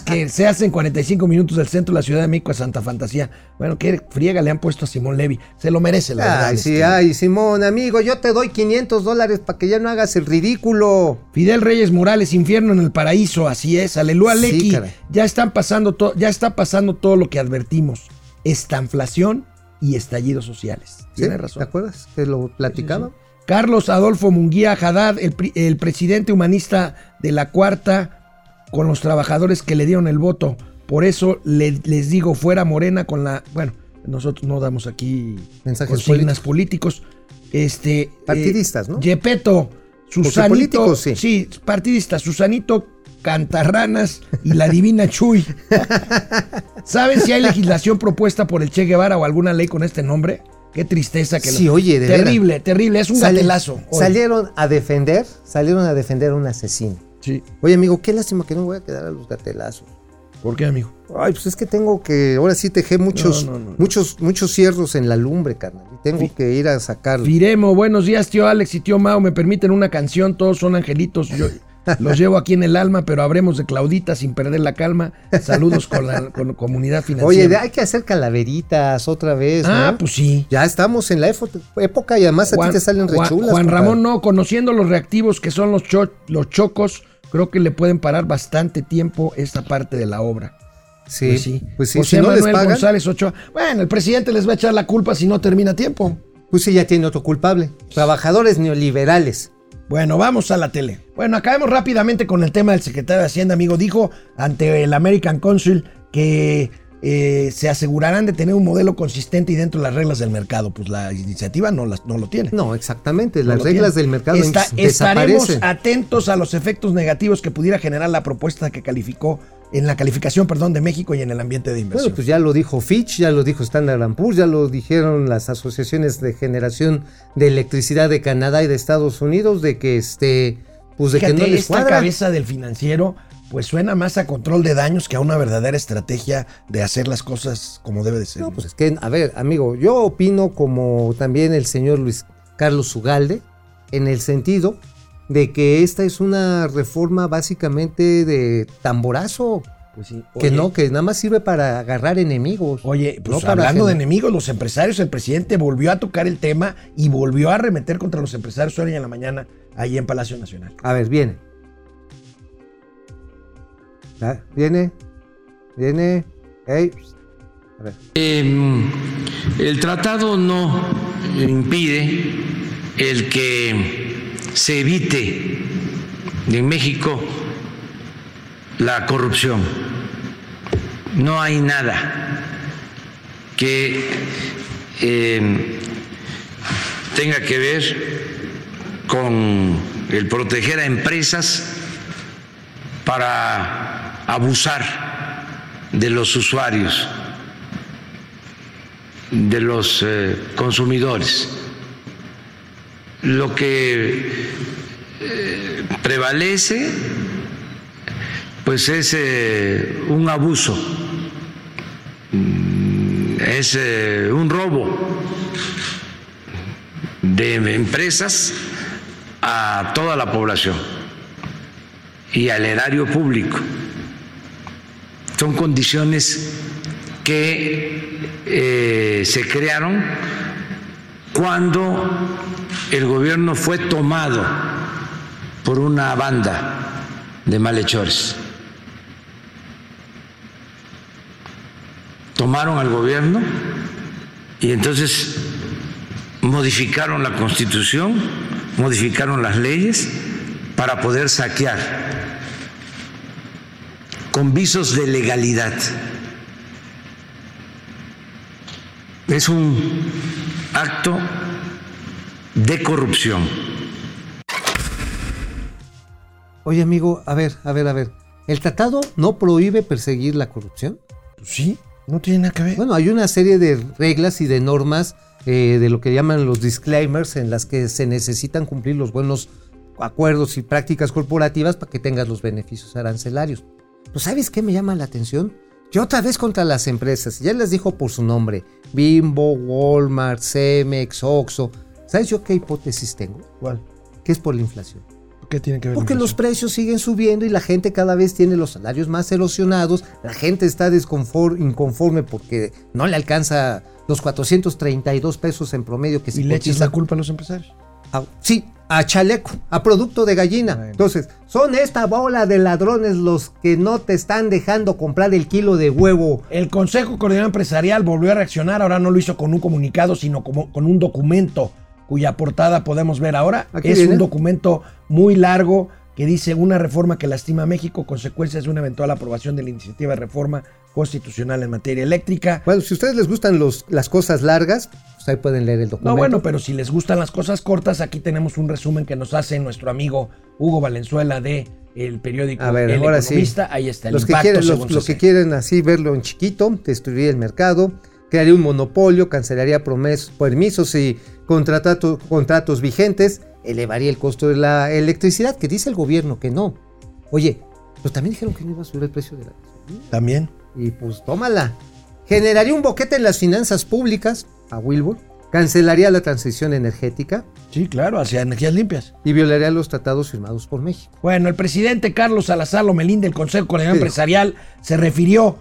[0.05, 2.83] que, se hace en 45 minutos del centro de la Ciudad de México a Santa
[2.83, 3.31] Fantasía.
[3.59, 5.41] Bueno, qué friega le han puesto a Simón Levy.
[5.57, 6.47] Se lo merece, la verdad.
[6.49, 6.85] Ay, sí, este.
[6.85, 11.19] ay, Simón, amigo, yo te doy 500 dólares para que ya no hagas el ridículo.
[11.33, 13.97] Fidel Reyes Morales, infierno en el paraíso, así es.
[13.97, 14.71] Aleluya, Sí, Lecky.
[14.73, 14.93] caray.
[15.11, 18.09] ya están pasando ya está pasando todo lo que advertimos.
[18.45, 19.47] Estanflación
[19.81, 20.99] y estallidos sociales.
[21.15, 21.23] ¿Sí?
[21.23, 21.63] Tienes razón.
[21.63, 23.11] ¿Te acuerdas que lo platicaba?
[23.47, 29.87] Carlos Adolfo Munguía Haddad, el, presidente humanista de la cuarta, con los trabajadores que le
[29.87, 30.57] dieron el voto.
[30.87, 33.43] Por eso le- les digo, fuera Morena con la.
[33.53, 33.73] Bueno,
[34.07, 37.03] nosotros no damos aquí Mensajes consignas políticos.
[37.53, 38.11] Este.
[38.27, 39.01] Partidistas, ¿no?
[39.01, 39.71] Yepeto,
[40.11, 40.49] Susanito.
[40.49, 41.17] políticos, sí.
[41.17, 42.23] sí, partidistas.
[42.23, 42.87] Susanito
[43.23, 45.45] Cantarranas y la Divina Chuy.
[46.85, 50.43] ¿Saben si hay legislación propuesta por el Che Guevara o alguna ley con este nombre?
[50.75, 53.01] Qué tristeza que lo- Sí, oye, de Terrible, terrible.
[53.01, 53.81] Es un gatelazo.
[53.93, 56.97] Salieron a defender, salieron a defender a un asesino.
[57.21, 57.43] Sí.
[57.63, 59.87] Oye, amigo, qué lástima que no voy a quedar a los gatelazos.
[60.43, 60.93] ¿Por qué, amigo?
[61.17, 63.77] Ay, pues es que tengo que, ahora sí tejé muchos, No, no, no, no.
[63.79, 65.87] muchos, muchos cierros en la lumbre, carnal.
[65.95, 67.27] Y tengo que ir a sacarlos.
[67.27, 69.21] Firemo, buenos días, tío Alex y tío Mao.
[69.21, 71.29] Me permiten una canción, todos son angelitos.
[71.29, 71.47] Yo
[71.99, 75.13] los llevo aquí en el alma, pero habremos de Claudita sin perder la calma.
[75.43, 77.47] Saludos con la con la comunidad financiera.
[77.47, 79.99] Oye, hay que hacer calaveritas otra vez, ah, ¿no?
[79.99, 80.47] pues sí.
[80.51, 81.29] Ya estamos en la
[81.77, 83.51] época y además a ti te salen Juan- rechulas.
[83.51, 83.81] Juan compadre.
[83.85, 87.99] Ramón, no, conociendo los reactivos que son los, cho- los chocos, creo que le pueden
[87.99, 90.57] parar bastante tiempo esta parte de la obra.
[91.07, 91.63] Sí, Pues sí.
[91.77, 93.35] pues sí, José si no les Manuel pagan, González Ochoa.
[93.53, 96.17] Bueno, el presidente les va a echar la culpa si no termina a tiempo.
[96.51, 97.71] pues sí, ya tiene otro culpable.
[97.93, 99.51] Trabajadores neoliberales.
[99.89, 101.01] Bueno, vamos a la tele.
[101.15, 103.77] Bueno, acabemos rápidamente con el tema del secretario de Hacienda, amigo.
[103.77, 106.71] Dijo ante el American Council que
[107.03, 110.71] eh, se asegurarán de tener un modelo consistente y dentro de las reglas del mercado.
[110.73, 112.49] Pues la iniciativa no, las, no lo tiene.
[112.53, 113.45] No, exactamente.
[113.45, 114.03] No Las reglas tiene.
[114.03, 118.81] del mercado Está- estaremos atentos a los efectos negativos que pudiera generar la propuesta que
[118.83, 119.39] calificó
[119.75, 122.05] en la calificación, perdón, de México y en el ambiente de inversión.
[122.05, 125.51] Bueno, pues ya lo dijo Fitch, ya lo dijo Standard Poor's, ya lo dijeron las
[125.51, 130.59] asociaciones de generación de electricidad de Canadá y de Estados Unidos, de que este,
[130.97, 131.97] pues de Fíjate, que no les esta cuadra.
[131.97, 133.17] cabeza del financiero
[133.51, 137.23] pues suena más a control de daños que a una verdadera estrategia de hacer las
[137.23, 138.43] cosas como debe de ser.
[138.43, 142.25] No, pues es que, a ver, amigo, yo opino como también el señor Luis
[142.57, 143.43] Carlos Ugalde,
[143.93, 144.79] en el sentido
[145.29, 149.63] de que esta es una reforma básicamente de tamborazo,
[149.95, 150.23] Pues sí.
[150.39, 152.81] que no, que nada más sirve para agarrar enemigos.
[152.85, 156.39] Oye, pues No para hablando de enemigos, los empresarios, el presidente volvió a tocar el
[156.39, 160.37] tema y volvió a arremeter contra los empresarios hoy en la mañana ahí en Palacio
[160.37, 160.75] Nacional.
[160.83, 161.37] A ver, viene.
[164.21, 164.93] Ah, Viene,
[165.77, 166.25] viene.
[166.67, 166.91] Ey,
[167.79, 167.93] A ver.
[168.15, 168.85] Eh,
[169.59, 170.81] el tratado no
[171.37, 172.33] impide
[172.97, 174.04] el que
[174.55, 175.59] se evite
[176.51, 177.23] en México
[178.79, 179.63] la corrupción.
[181.15, 182.41] No hay nada
[183.57, 184.09] que
[185.01, 185.79] eh,
[187.15, 188.25] tenga que ver
[189.07, 189.79] con
[190.11, 191.75] el proteger a empresas
[193.05, 194.83] para abusar
[195.93, 197.07] de los usuarios
[199.31, 201.49] de los eh, consumidores.
[203.23, 204.44] Lo que
[206.03, 206.91] prevalece
[208.65, 210.75] pues es eh, un abuso,
[212.35, 214.99] Mm, es eh, un robo
[217.23, 218.53] de empresas
[219.41, 220.75] a toda la población
[222.33, 223.61] y al erario público.
[225.39, 226.55] Son condiciones
[227.23, 230.03] que eh, se crearon
[231.33, 232.11] cuando
[232.91, 234.45] el gobierno fue tomado
[235.65, 237.05] por una banda
[237.47, 238.37] de malhechores.
[242.37, 243.41] Tomaron al gobierno
[244.61, 245.37] y entonces
[246.43, 248.15] modificaron la constitución,
[248.77, 250.11] modificaron las leyes
[250.77, 252.05] para poder saquear
[254.31, 255.73] con visos de legalidad.
[259.29, 260.03] Es un
[260.75, 261.19] acto
[262.55, 263.49] de corrupción.
[266.65, 268.11] Oye, amigo, a ver, a ver, a ver.
[268.47, 270.99] ¿El tratado no prohíbe perseguir la corrupción?
[271.37, 272.77] Pues sí, no tiene nada que ver.
[272.77, 276.61] Bueno, hay una serie de reglas y de normas eh, de lo que llaman los
[276.61, 279.49] disclaimers en las que se necesitan cumplir los buenos
[279.99, 283.65] acuerdos y prácticas corporativas para que tengas los beneficios arancelarios.
[284.07, 285.53] ¿Pero sabes qué me llama la atención?
[285.91, 291.23] Que otra vez contra las empresas, ya les dijo por su nombre, Bimbo, Walmart, Cemex,
[291.23, 291.71] Oxxo.
[292.07, 293.41] ¿Sabes yo qué hipótesis tengo?
[293.61, 293.81] ¿Cuál?
[294.25, 295.03] Que es por la inflación.
[295.49, 295.95] ¿Qué tiene que ver?
[295.95, 300.05] Porque los precios siguen subiendo y la gente cada vez tiene los salarios más erosionados,
[300.23, 300.91] la gente está
[301.59, 306.79] inconforme porque no le alcanza los 432 pesos en promedio que se Y le echas
[306.79, 307.73] la culpa a los empresarios.
[308.13, 310.75] A- sí, a chaleco, a producto de gallina.
[310.75, 310.91] Bueno.
[310.91, 315.77] Entonces, son esta bola de ladrones los que no te están dejando comprar el kilo
[315.77, 316.43] de huevo.
[316.51, 320.45] El Consejo Coordinador Empresarial volvió a reaccionar, ahora no lo hizo con un comunicado, sino
[320.45, 321.73] como, con un documento
[322.09, 323.69] cuya portada podemos ver ahora.
[323.73, 324.13] Aquí es viene.
[324.13, 328.81] un documento muy largo que dice una reforma que lastima a México, consecuencias de una
[328.81, 330.63] eventual aprobación de la iniciativa de reforma
[330.95, 332.63] constitucional en materia eléctrica.
[332.65, 335.89] Bueno, si a ustedes les gustan los, las cosas largas, pues ahí pueden leer el
[335.89, 336.11] documento.
[336.11, 339.35] No, bueno, pero si les gustan las cosas cortas, aquí tenemos un resumen que nos
[339.35, 343.35] hace nuestro amigo Hugo Valenzuela de el periódico A ver, El ahora sí.
[343.35, 343.69] Economista.
[343.73, 346.79] Ahí está el los que impacto quieren, los, los que quieren así verlo en chiquito,
[346.85, 347.93] destruiría el mercado,
[348.31, 354.91] crearía un monopolio, cancelaría promes- permisos y contratato- contratos vigentes, elevaría el costo de la
[354.93, 356.75] electricidad, que dice el gobierno que no.
[357.31, 357.61] Oye,
[358.03, 360.11] pues también dijeron que no iba a subir el precio de la gasolina.
[360.11, 360.51] También.
[360.77, 361.73] Y pues tómala.
[362.27, 365.19] Generaría un boquete en las finanzas públicas, a Wilbur,
[365.53, 369.15] cancelaría la transición energética Sí, claro, hacia energías limpias.
[369.25, 371.13] y violaría los tratados firmados por México.
[371.23, 373.99] Bueno, el presidente Carlos Salazar Lomelín del Consejo Coordinador.
[373.99, 375.59] Empresarial se refirió,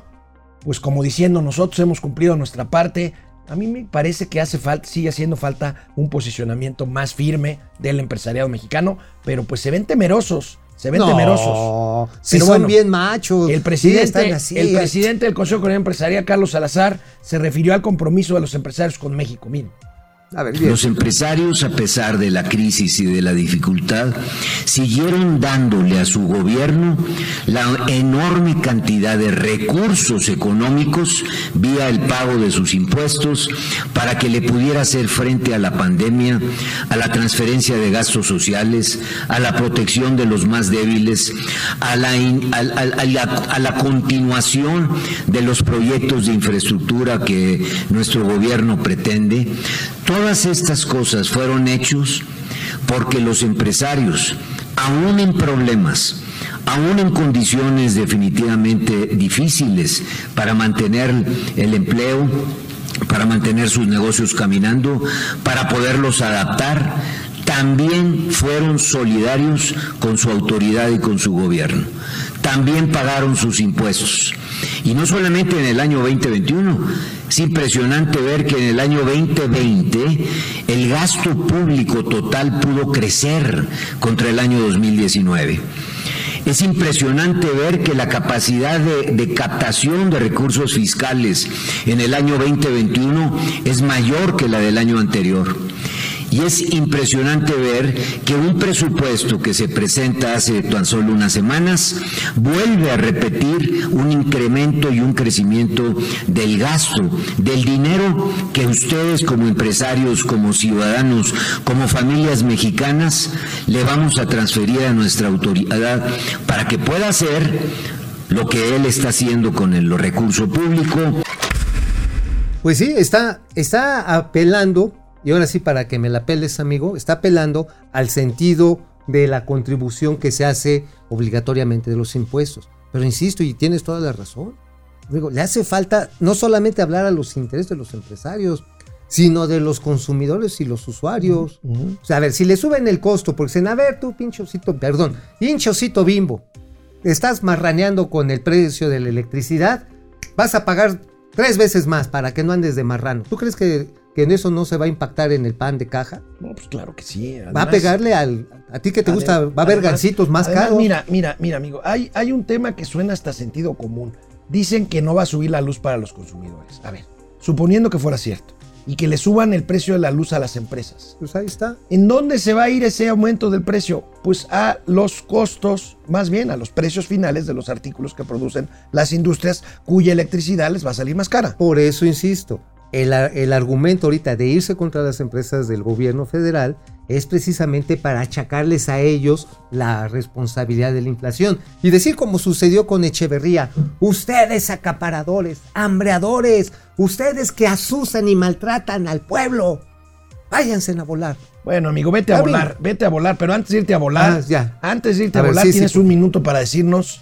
[0.64, 3.14] pues como diciendo, nosotros hemos cumplido nuestra parte.
[3.48, 8.00] A mí me parece que hace falta, sigue haciendo falta un posicionamiento más firme del
[8.00, 12.10] empresariado mexicano, pero pues se ven temerosos, se ven temerosos.
[12.22, 13.50] Si Pero son bueno, bien machos.
[13.50, 14.58] El presidente, así.
[14.58, 18.98] el presidente del Consejo Coordinador Empresarial, Carlos Salazar, se refirió al compromiso de los empresarios
[18.98, 19.50] con México.
[19.50, 19.72] Miren.
[20.62, 24.16] Los empresarios, a pesar de la crisis y de la dificultad,
[24.66, 26.98] siguieron dándole a su gobierno
[27.46, 33.48] la enorme cantidad de recursos económicos vía el pago de sus impuestos
[33.94, 36.40] para que le pudiera hacer frente a la pandemia,
[36.90, 41.32] a la transferencia de gastos sociales, a la protección de los más débiles,
[41.80, 42.64] a la, a
[43.06, 44.90] la, a la continuación
[45.28, 49.48] de los proyectos de infraestructura que nuestro gobierno pretende.
[50.24, 52.24] Todas estas cosas fueron hechos
[52.86, 54.38] porque los empresarios,
[54.78, 56.22] aún en problemas,
[56.66, 60.02] aún en condiciones definitivamente difíciles
[60.34, 61.14] para mantener
[61.58, 62.26] el empleo,
[63.10, 65.04] para mantener sus negocios caminando,
[65.44, 66.96] para poderlos adaptar,
[67.44, 71.84] también fueron solidarios con su autoridad y con su gobierno.
[72.44, 74.36] También pagaron sus impuestos.
[74.84, 76.78] Y no solamente en el año 2021,
[77.30, 80.28] es impresionante ver que en el año 2020
[80.68, 83.68] el gasto público total pudo crecer
[84.00, 85.60] contra el año 2019.
[86.46, 91.48] Es impresionante ver que la capacidad de, captación de recursos fiscales
[91.86, 95.58] en el año 2021 es mayor que la del año anterior.
[96.34, 97.94] Y es impresionante ver
[98.26, 101.98] que un presupuesto que se presenta hace tan solo unas semanas
[102.36, 109.48] vuelve a repetir un incremento y un crecimiento del gasto, del dinero que ustedes como
[109.48, 113.30] empresarios, como ciudadanos, como familias mexicanas,
[113.68, 116.04] le vamos a transferir a nuestra autoridad
[116.48, 117.60] para que pueda hacer
[118.30, 121.22] lo que él está haciendo con el recurso público,
[122.64, 127.14] Pues sí, está, está apelando, y ahora sí para que me la peles, amigo, está
[127.14, 132.70] apelando al sentido de la contribución que se hace obligatoriamente de los impuestos.
[132.92, 134.56] Pero insisto, y tienes toda la razón,
[135.10, 138.64] digo, le hace falta no solamente hablar a los intereses de los empresarios,
[139.08, 141.60] sino de los consumidores y los usuarios.
[141.64, 144.80] O sea, a ver, si le suben el costo, porque dicen, a ver, tú, pinchocito,
[144.80, 146.44] perdón, pinchocito bimbo,
[147.04, 149.88] estás marraneando con el precio de la electricidad,
[150.36, 151.00] vas a pagar
[151.32, 153.24] tres veces más para que no andes de marrano.
[153.30, 155.88] ¿Tú crees que, que en eso no se va a impactar en el pan de
[155.88, 156.22] caja?
[156.40, 157.40] No, pues claro que sí.
[157.56, 158.48] va a pegarle al...
[158.72, 160.78] A ti que te gusta, va a haber gancitos más además, caros.
[160.78, 161.82] Mira, mira, mira, amigo.
[161.84, 164.14] Hay, hay un tema que suena hasta sentido común.
[164.50, 166.82] Dicen que no va a subir la luz para los consumidores.
[166.84, 167.06] A ver,
[167.40, 168.54] suponiendo que fuera cierto.
[168.86, 171.16] Y que le suban el precio de la luz a las empresas.
[171.18, 171.78] Pues ahí está.
[171.90, 174.04] ¿En dónde se va a ir ese aumento del precio?
[174.24, 178.68] Pues a los costos, más bien a los precios finales de los artículos que producen
[178.92, 181.56] las industrias cuya electricidad les va a salir más cara.
[181.58, 182.60] Por eso insisto,
[182.94, 186.78] el, el argumento ahorita de irse contra las empresas del gobierno federal
[187.10, 192.88] es precisamente para achacarles a ellos la responsabilidad de la inflación y decir como sucedió
[192.88, 199.82] con Echeverría, ustedes acaparadores, hambreadores, ustedes que asusan y maltratan al pueblo,
[200.50, 201.36] váyanse a volar.
[201.66, 204.40] Bueno, amigo, vete a volar, vete a volar, pero antes de irte a volar, Ah,
[204.48, 204.78] ya.
[204.82, 207.22] antes de irte A a, ver, volar, sí, tienes un minuto para decirnos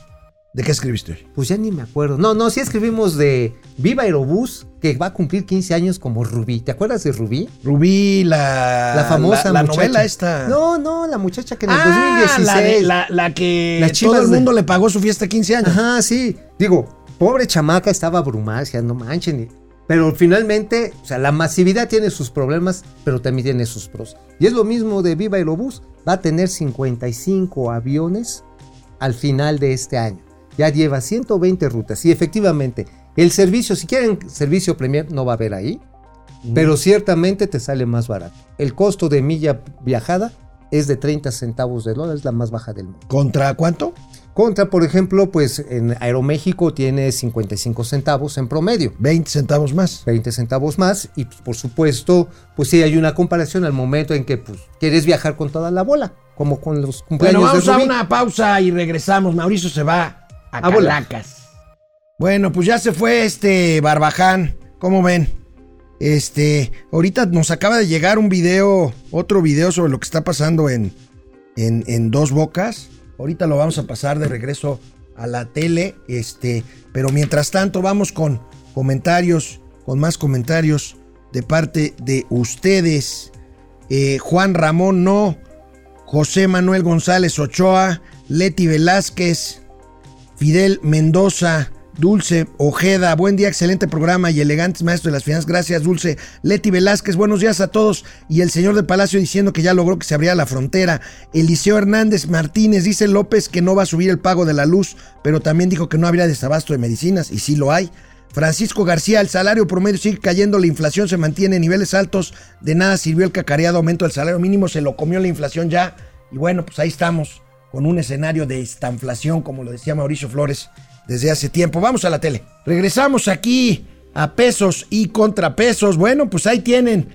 [0.53, 1.27] de qué escribiste hoy.
[1.34, 2.17] Pues ya ni me acuerdo.
[2.17, 6.60] No, no, sí escribimos de Viva Aerobús, que va a cumplir 15 años como Rubí.
[6.62, 7.48] ¿Te acuerdas de Rubí?
[7.63, 9.78] Rubí, la, La famosa la, la muchacha.
[9.82, 10.48] novela esta.
[10.48, 12.48] No, no, la muchacha que en el ah, 2016.
[12.48, 15.56] la, de- la, la que todo el de- mundo le pagó su fiesta de 15
[15.58, 15.70] años.
[15.70, 16.36] Ajá, sí.
[16.58, 16.88] Digo,
[17.20, 19.50] pobre chamaca estaba abrumada, decía, no manchen.
[19.88, 24.15] Pero finalmente, o sea, la masividad tiene sus problemas, pero también tiene sus pros.
[24.39, 25.84] Y es lo mismo de Viva Aerobús.
[26.08, 28.44] Va a tener 55 aviones
[29.00, 30.20] al final de este año.
[30.58, 32.04] Ya lleva 120 rutas.
[32.06, 35.80] Y efectivamente, el servicio, si quieren servicio Premier, no va a haber ahí.
[36.56, 38.34] Pero ciertamente te sale más barato.
[38.58, 40.32] El costo de milla viajada
[40.71, 43.00] es de 30 centavos de dólar, es la más baja del mundo.
[43.08, 43.93] ¿Contra cuánto?
[44.34, 48.93] Contra, por ejemplo, pues en Aeroméxico tiene 55 centavos en promedio.
[48.97, 50.04] 20 centavos más.
[50.06, 54.24] 20 centavos más y pues, por supuesto, pues sí hay una comparación al momento en
[54.24, 57.71] que pues quieres viajar con toda la bola, como con los cumpleaños Bueno, vamos de
[57.74, 59.36] a una pausa y regresamos.
[59.36, 61.40] Mauricio se va a, A.
[62.19, 64.56] Bueno, pues ya se fue este Barbaján.
[64.80, 65.28] ¿Cómo ven?
[66.00, 70.69] Este, ahorita nos acaba de llegar un video, otro video sobre lo que está pasando
[70.69, 70.91] en,
[71.56, 72.89] en, en Dos Bocas.
[73.19, 74.80] Ahorita lo vamos a pasar de regreso
[75.15, 75.95] a la tele.
[76.08, 78.41] Este, pero mientras tanto, vamos con
[78.74, 80.97] comentarios, con más comentarios
[81.34, 83.32] de parte de ustedes.
[83.89, 85.38] Eh, Juan Ramón no.
[86.06, 89.62] José Manuel González Ochoa, Leti Velázquez,
[90.36, 95.45] Fidel Mendoza, Dulce Ojeda, buen día, excelente programa y elegantes maestros de las finanzas.
[95.45, 96.17] Gracias, Dulce.
[96.41, 98.06] Leti Velázquez, buenos días a todos.
[98.30, 101.01] Y el señor de Palacio diciendo que ya logró que se abriera la frontera.
[101.34, 104.95] Eliseo Hernández Martínez dice López que no va a subir el pago de la luz,
[105.21, 107.91] pero también dijo que no habría desabasto de medicinas, y sí lo hay.
[108.34, 112.75] Francisco García, el salario promedio sigue cayendo, la inflación se mantiene en niveles altos, de
[112.75, 115.97] nada sirvió el cacareado aumento del salario mínimo, se lo comió la inflación ya,
[116.32, 117.41] y bueno, pues ahí estamos,
[117.73, 120.69] con un escenario de estanflación, como lo decía Mauricio Flores
[121.08, 121.80] desde hace tiempo.
[121.82, 122.44] Vamos a la tele.
[122.66, 125.98] Regresamos aquí a pesos y contrapesos.
[125.98, 127.10] Bueno, pues ahí tienen.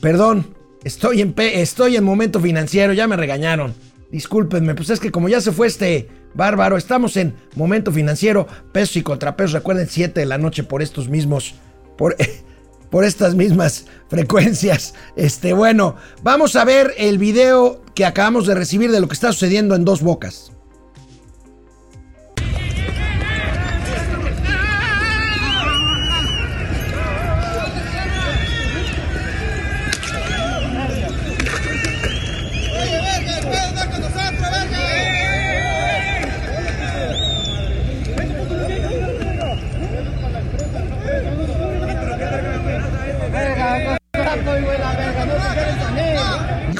[0.00, 3.74] Perdón, estoy en, pe- estoy en momento financiero, ya me regañaron.
[4.10, 8.96] Discúlpenme, pues es que como ya se fue este bárbaro, estamos en momento financiero, pesos
[8.96, 9.52] y contrapesos.
[9.52, 11.54] Recuerden, 7 de la noche por estos mismos,
[11.96, 12.16] por,
[12.90, 14.94] por estas mismas frecuencias.
[15.16, 19.32] Este, bueno, vamos a ver el video que acabamos de recibir de lo que está
[19.32, 20.50] sucediendo en dos bocas.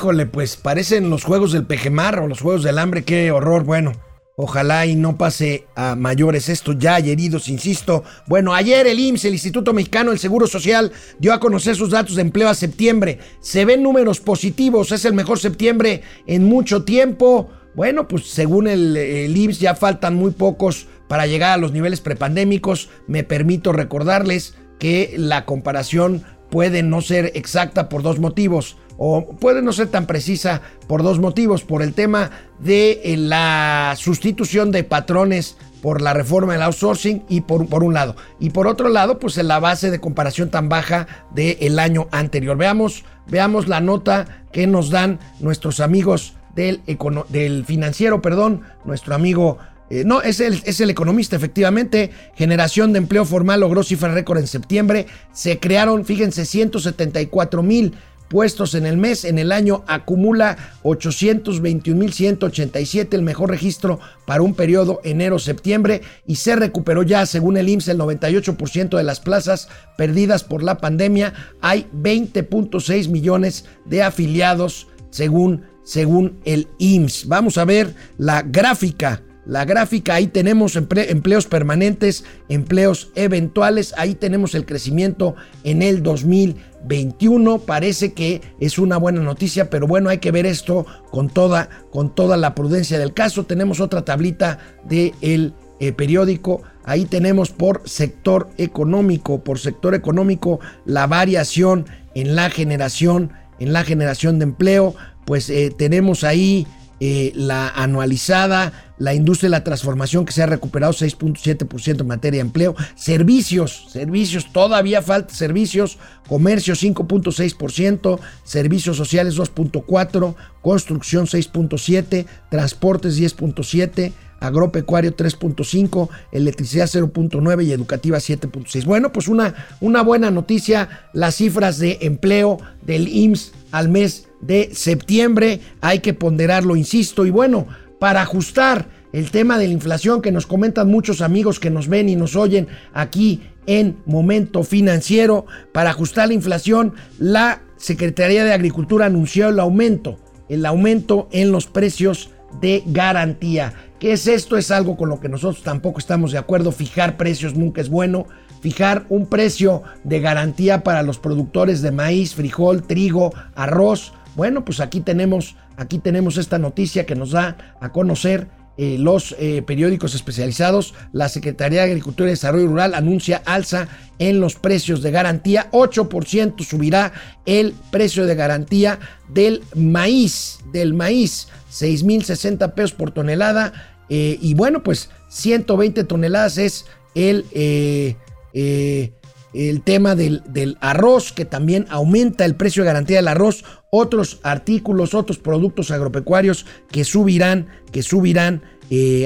[0.00, 3.64] Híjole, pues parecen los juegos del Pejemar o los juegos del hambre, qué horror.
[3.64, 3.92] Bueno,
[4.34, 6.72] ojalá y no pase a mayores esto.
[6.72, 8.02] Ya heridos, insisto.
[8.26, 12.16] Bueno, ayer el IMSS, el Instituto Mexicano del Seguro Social, dio a conocer sus datos
[12.16, 13.18] de empleo a septiembre.
[13.42, 17.50] Se ven números positivos, es el mejor septiembre en mucho tiempo.
[17.74, 22.00] Bueno, pues según el, el IMSS ya faltan muy pocos para llegar a los niveles
[22.00, 22.88] prepandémicos.
[23.06, 29.62] Me permito recordarles que la comparación puede no ser exacta por dos motivos o puede
[29.62, 34.84] no ser tan precisa por dos motivos, por el tema de eh, la sustitución de
[34.84, 38.14] patrones por la reforma del outsourcing y por, por un lado.
[38.38, 42.58] Y por otro lado, pues en la base de comparación tan baja del año anterior.
[42.58, 49.14] Veamos, veamos la nota que nos dan nuestros amigos del, econo- del financiero, perdón, nuestro
[49.14, 49.56] amigo
[49.88, 52.10] eh, no, es el, es el economista, efectivamente.
[52.36, 55.06] Generación de empleo formal logró cifra récord en septiembre.
[55.32, 57.94] Se crearon, fíjense, 174 mil
[58.30, 59.26] puestos en el mes.
[59.26, 66.00] En el año acumula 821.187, el mejor registro para un periodo enero-septiembre.
[66.26, 69.68] Y se recuperó ya, según el IMSS, el 98% de las plazas
[69.98, 71.34] perdidas por la pandemia.
[71.60, 77.26] Hay 20.6 millones de afiliados, según, según el IMSS.
[77.26, 84.14] Vamos a ver la gráfica la gráfica, ahí tenemos emple- empleos permanentes, empleos eventuales, ahí
[84.14, 85.34] tenemos el crecimiento
[85.64, 87.58] en el 2021.
[87.58, 92.14] Parece que es una buena noticia, pero bueno, hay que ver esto con toda, con
[92.14, 93.44] toda la prudencia del caso.
[93.44, 96.62] Tenemos otra tablita del eh, periódico.
[96.84, 103.84] Ahí tenemos por sector económico, por sector económico, la variación en la generación en la
[103.84, 104.94] generación de empleo,
[105.26, 106.66] pues eh, tenemos ahí
[107.00, 112.38] eh, la anualizada, la industria de la transformación que se ha recuperado 6.7% en materia
[112.38, 115.98] de empleo, servicios, servicios, todavía falta servicios,
[116.28, 128.18] comercio 5.6%, servicios sociales 2.4%, construcción 6.7%, transportes 10.7%, agropecuario 3.5, electricidad 0.9 y educativa
[128.18, 128.84] 7.6.
[128.84, 134.70] Bueno, pues una, una buena noticia, las cifras de empleo del IMSS al mes de
[134.72, 137.66] septiembre, hay que ponderarlo, insisto, y bueno,
[137.98, 142.08] para ajustar el tema de la inflación que nos comentan muchos amigos que nos ven
[142.08, 149.06] y nos oyen aquí en Momento Financiero, para ajustar la inflación, la Secretaría de Agricultura
[149.06, 150.18] anunció el aumento,
[150.48, 152.30] el aumento en los precios
[152.60, 153.72] de garantía.
[153.98, 154.56] ¿Qué es esto?
[154.56, 156.72] Es algo con lo que nosotros tampoco estamos de acuerdo.
[156.72, 158.26] Fijar precios nunca es bueno.
[158.60, 164.12] Fijar un precio de garantía para los productores de maíz, frijol, trigo, arroz.
[164.36, 168.48] Bueno, pues aquí tenemos, aquí tenemos esta noticia que nos da a conocer
[168.82, 170.94] eh, los eh, periódicos especializados.
[171.12, 173.88] La Secretaría de Agricultura y Desarrollo Rural anuncia alza
[174.18, 175.68] en los precios de garantía.
[175.72, 177.12] 8% subirá
[177.44, 178.98] el precio de garantía
[179.28, 181.48] del maíz, del maíz.
[181.70, 183.72] 6.060 pesos por tonelada.
[184.08, 188.16] Eh, y bueno, pues 120 toneladas es el, eh,
[188.52, 189.12] eh,
[189.54, 193.64] el tema del, del, arroz, que también aumenta el precio de garantía del arroz.
[193.90, 198.62] Otros artículos, otros productos agropecuarios que subirán, que subirán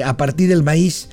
[0.03, 1.09] a partir del maíz.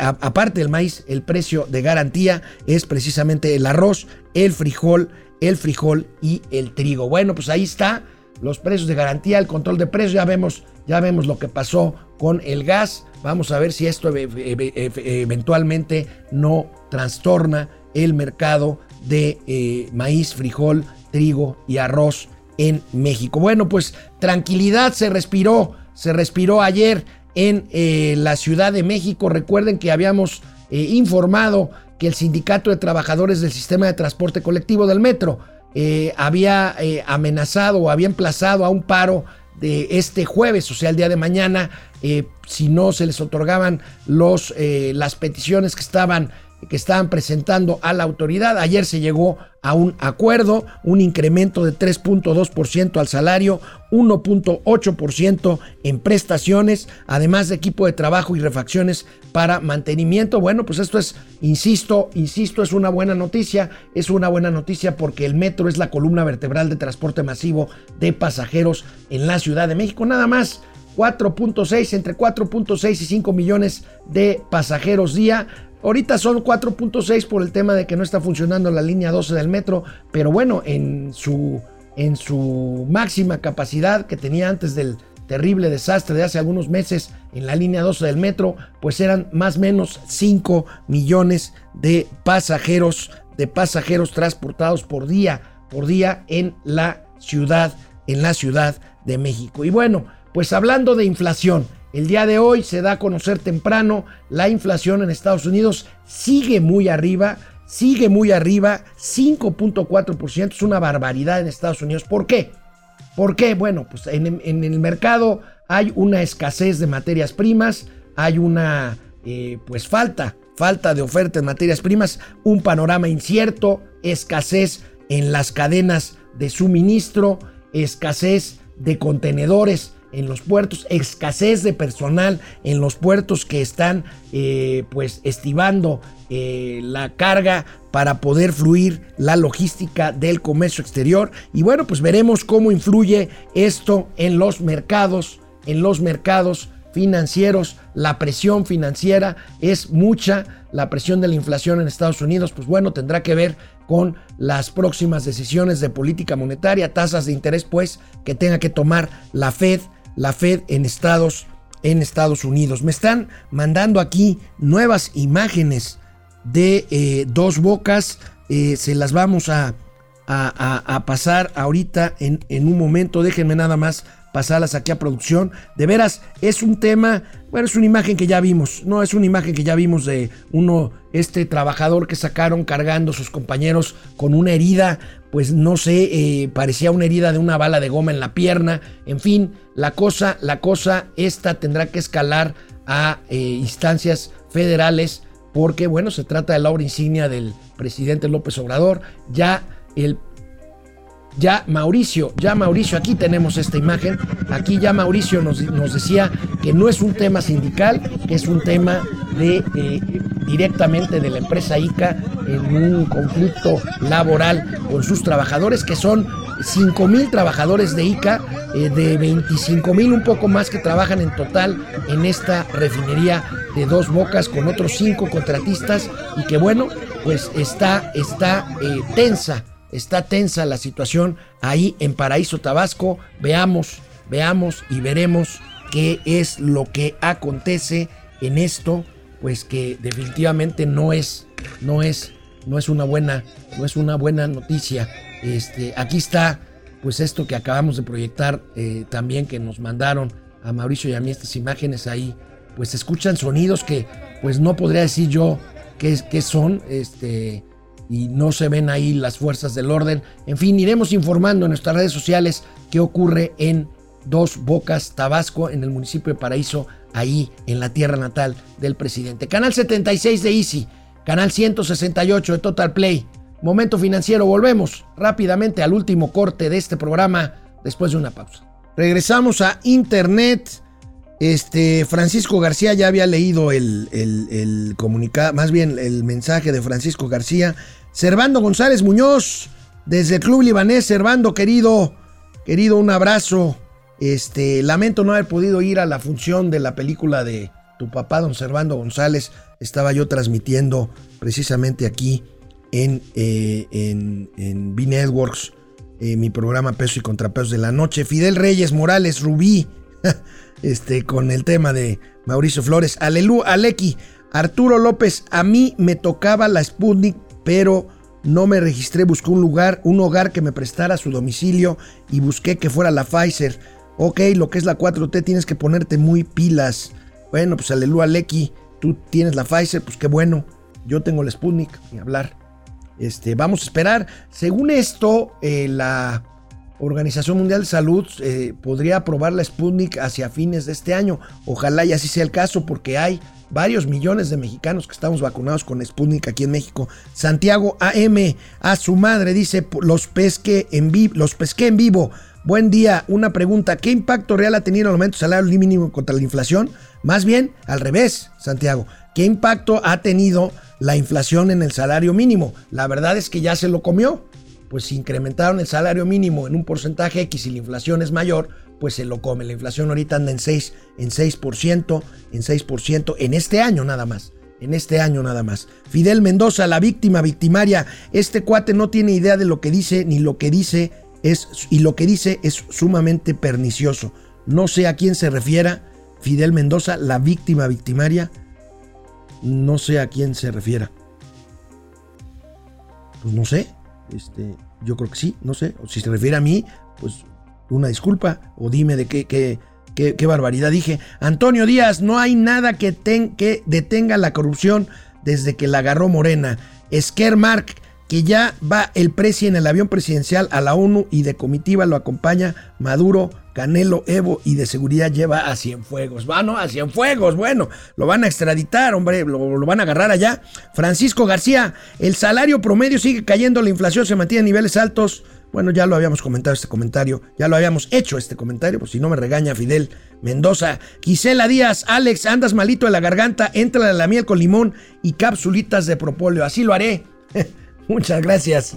[0.00, 5.10] aparte del maíz, el precio de garantía es precisamente el arroz, el frijol,
[5.40, 7.08] el frijol y el trigo.
[7.08, 8.04] Bueno, pues ahí está
[8.40, 10.12] los precios de garantía, el control de precios.
[10.12, 13.04] Ya vemos, ya vemos lo que pasó con el gas.
[13.22, 21.56] Vamos a ver si esto eventualmente no trastorna el mercado de eh, maíz, frijol, trigo
[21.66, 22.28] y arroz
[22.58, 23.40] en México.
[23.40, 29.28] Bueno, pues tranquilidad se respiró, se respiró ayer en eh, la Ciudad de México.
[29.28, 34.86] Recuerden que habíamos eh, informado que el Sindicato de Trabajadores del Sistema de Transporte Colectivo
[34.86, 35.38] del Metro
[35.78, 39.26] eh, había eh, amenazado o había emplazado a un paro
[39.60, 41.68] de este jueves, o sea, el día de mañana,
[42.00, 46.32] eh, si no se les otorgaban los, las peticiones que estaban
[46.68, 48.58] que estaban presentando a la autoridad.
[48.58, 56.88] Ayer se llegó a un acuerdo, un incremento de 3.2% al salario, 1.8% en prestaciones,
[57.06, 60.40] además de equipo de trabajo y refacciones para mantenimiento.
[60.40, 65.26] Bueno, pues esto es, insisto, insisto, es una buena noticia, es una buena noticia porque
[65.26, 69.74] el metro es la columna vertebral de transporte masivo de pasajeros en la Ciudad de
[69.74, 70.06] México.
[70.06, 70.62] Nada más
[70.96, 75.46] 4.6, entre 4.6 y 5 millones de pasajeros día.
[75.86, 79.46] Ahorita son 4.6 por el tema de que no está funcionando la línea 12 del
[79.46, 81.62] metro, pero bueno, en su,
[81.96, 84.96] en su máxima capacidad que tenía antes del
[85.28, 89.58] terrible desastre de hace algunos meses en la línea 12 del metro, pues eran más
[89.58, 97.04] o menos 5 millones de pasajeros, de pasajeros transportados por día, por día en la
[97.20, 97.76] ciudad,
[98.08, 98.74] en la ciudad
[99.04, 99.64] de México.
[99.64, 104.04] Y bueno, pues hablando de inflación, el día de hoy se da a conocer temprano,
[104.28, 111.40] la inflación en Estados Unidos sigue muy arriba, sigue muy arriba, 5.4%, es una barbaridad
[111.40, 112.04] en Estados Unidos.
[112.04, 112.52] ¿Por qué?
[113.16, 113.54] ¿Por qué?
[113.54, 119.88] Bueno, pues en, el mercado hay una escasez de materias primas, hay una eh, pues
[119.88, 126.50] falta, falta de oferta en materias primas, un panorama incierto, escasez en las cadenas de
[126.50, 127.38] suministro,
[127.72, 134.84] escasez de contenedores en los puertos, escasez de personal en los puertos que están eh,
[134.90, 136.00] pues estivando
[136.30, 141.30] eh, la carga para poder fluir la logística del comercio exterior.
[141.52, 147.76] Y bueno pues veremos cómo influye esto en los mercados en los mercados financieros.
[147.92, 152.94] La presión financiera es mucha la presión de la inflación en Estados Unidos pues bueno
[152.94, 153.56] tendrá que ver
[153.86, 159.10] con las próximas decisiones de política monetaria tasas de interés pues que tenga que tomar
[159.34, 159.80] la Fed
[160.16, 161.46] la Fed en Estados,
[161.82, 162.82] en Estados Unidos.
[162.82, 165.98] Me están mandando aquí nuevas imágenes
[166.44, 168.18] de eh, dos bocas.
[168.48, 169.74] Eh, se las vamos a,
[170.26, 173.22] a, pasar ahorita en, en, un momento.
[173.22, 174.04] Déjenme nada más
[174.36, 175.50] pasarlas aquí a producción.
[175.76, 179.24] De veras, es un tema, bueno, es una imagen que ya vimos, no, es una
[179.24, 184.52] imagen que ya vimos de uno, este trabajador que sacaron cargando sus compañeros con una
[184.52, 184.98] herida
[185.32, 188.82] pues no sé, eh, parecía una herida de una bala de goma en la pierna.
[189.06, 192.54] En fin, la cosa, la cosa, esta tendrá que escalar
[192.86, 195.22] a eh, instancias federales
[195.54, 199.00] porque, bueno, se trata de la obra insignia del presidente López Obrador.
[199.30, 199.62] Ya
[199.94, 200.18] el
[201.38, 204.18] ya Mauricio, ya Mauricio, aquí tenemos esta imagen,
[204.50, 205.58] aquí ya Mauricio nos,
[205.92, 206.30] decía
[206.62, 209.02] que no es un tema sindical, que es un tema
[209.38, 210.00] de eh,
[210.46, 212.16] directamente de la empresa ICA
[212.46, 216.26] en un conflicto laboral con sus trabajadores, que son
[216.62, 218.40] 5 mil trabajadores de ICA,
[218.74, 223.84] eh, de 25 mil un poco más que trabajan en total en esta refinería de
[223.84, 226.88] dos bocas con otros cinco contratistas y que bueno,
[227.24, 233.18] pues está, está eh, tensa está tensa la situación ahí en Paraíso Tabasco.
[233.40, 233.98] Veamos,
[234.30, 235.60] veamos y veremos
[235.90, 238.08] qué es lo que acontece
[238.40, 239.04] en esto,
[239.40, 241.46] pues que definitivamente no es,
[241.80, 242.32] no es,
[242.66, 243.44] no es una buena,
[243.78, 245.08] no es una buena noticia.
[245.42, 246.60] Este, aquí está,
[247.02, 250.32] pues esto que acabamos de proyectar eh, también que nos mandaron
[250.62, 252.34] a Mauricio y a mí estas imágenes ahí,
[252.76, 254.06] pues escuchan sonidos que,
[254.42, 255.58] pues no podría decir yo
[255.98, 257.64] qué, qué son, este
[258.08, 260.22] y no se ven ahí las fuerzas del orden.
[260.46, 263.88] En fin, iremos informando en nuestras redes sociales qué ocurre en
[264.24, 269.48] Dos Bocas, Tabasco, en el municipio de Paraíso, ahí en la tierra natal del presidente.
[269.48, 270.88] Canal 76 de Easy,
[271.24, 273.26] canal 168 de Total Play.
[273.62, 277.54] Momento financiero, volvemos rápidamente al último corte de este programa
[277.84, 278.64] después de una pausa.
[278.96, 280.82] Regresamos a Internet.
[281.38, 287.28] Este, Francisco García ya había leído el, el comunicado, más bien el mensaje de Francisco
[287.28, 287.76] García
[288.16, 289.68] Servando González Muñoz,
[290.06, 291.04] desde el Club Libanés.
[291.04, 292.14] Servando, querido,
[292.64, 293.76] querido, un abrazo.
[294.20, 298.40] Este, lamento no haber podido ir a la función de la película de tu papá,
[298.40, 299.52] don Servando González.
[299.80, 301.10] Estaba yo transmitiendo
[301.40, 302.42] precisamente aquí
[302.90, 305.74] en, eh, en, en B Networks,
[306.18, 308.24] eh, mi programa Peso y Contrapesos de la Noche.
[308.24, 309.88] Fidel Reyes Morales Rubí,
[310.82, 313.18] este, con el tema de Mauricio Flores.
[313.20, 314.16] Alelu, Aleki,
[314.52, 317.36] Arturo López, a mí me tocaba la Sputnik
[317.66, 318.06] pero
[318.44, 321.98] no me registré, busqué un lugar, un hogar que me prestara su domicilio
[322.30, 323.80] y busqué que fuera la Pfizer.
[324.18, 327.10] Ok, lo que es la 4T tienes que ponerte muy pilas.
[327.50, 330.64] Bueno, pues aleluya, Lecky, tú tienes la Pfizer, pues qué bueno.
[331.06, 332.56] Yo tengo la Sputnik, ni hablar.
[333.18, 334.28] Este, vamos a esperar.
[334.48, 336.44] Según esto, eh, la
[337.00, 341.40] Organización Mundial de Salud eh, podría aprobar la Sputnik hacia fines de este año.
[341.64, 343.40] Ojalá y así sea el caso, porque hay
[343.70, 347.08] varios millones de mexicanos que estamos vacunados con Sputnik aquí en México.
[347.32, 351.12] Santiago AM, a su madre, dice, los en,
[351.58, 352.30] pesqué en vivo.
[352.64, 356.34] Buen día, una pregunta, ¿qué impacto real ha tenido el aumento del salario mínimo contra
[356.34, 356.90] la inflación?
[357.22, 362.74] Más bien, al revés, Santiago, ¿qué impacto ha tenido la inflación en el salario mínimo?
[362.90, 364.44] La verdad es que ya se lo comió.
[364.88, 368.68] Pues si incrementaron el salario mínimo en un porcentaje X y la inflación es mayor,
[369.00, 369.64] pues se lo come.
[369.64, 372.22] La inflación ahorita anda en 6, en 6%,
[372.52, 374.52] en 6%, en este año nada más.
[374.80, 375.88] En este año nada más.
[376.08, 378.06] Fidel Mendoza, la víctima victimaria.
[378.32, 382.00] Este cuate no tiene idea de lo que dice, ni lo que dice es, y
[382.00, 384.32] lo que dice es sumamente pernicioso.
[384.66, 388.50] No sé a quién se refiera Fidel Mendoza, la víctima victimaria.
[389.62, 391.10] No sé a quién se refiera.
[393.42, 393.88] Pues no sé.
[394.34, 394.74] Este,
[395.04, 395.94] yo creo que sí, no sé.
[396.08, 396.84] Si se refiere a mí,
[397.18, 397.44] pues
[397.90, 399.78] una disculpa o dime de qué, qué,
[400.14, 401.20] qué, barbaridad dije.
[401.40, 403.14] Antonio Díaz, no hay nada que,
[403.56, 405.08] que detenga la corrupción
[405.44, 406.78] desde que la agarró Morena.
[407.10, 407.86] Esquer Mark,
[408.28, 412.06] que ya va el presi en el avión presidencial a la ONU y de comitiva
[412.06, 416.48] lo acompaña Maduro, Canelo, Evo y de seguridad lleva a Cienfuegos.
[416.48, 416.76] Va, ¿no?
[416.78, 420.62] A Cienfuegos, bueno, lo van a extraditar, hombre, lo, lo, van a agarrar allá.
[420.94, 425.44] Francisco García, el salario promedio sigue cayendo, la inflación se mantiene a niveles altos.
[425.76, 429.20] Bueno, ya lo habíamos comentado este comentario, ya lo habíamos hecho este comentario, pues si
[429.20, 430.08] no me regaña Fidel
[430.40, 431.00] Mendoza.
[431.20, 436.06] Gisela Díaz, Alex, andas malito de la garganta, entra la miel con limón y capsulitas
[436.06, 436.64] de propóleo.
[436.64, 437.24] Así lo haré.
[438.08, 438.96] Muchas gracias,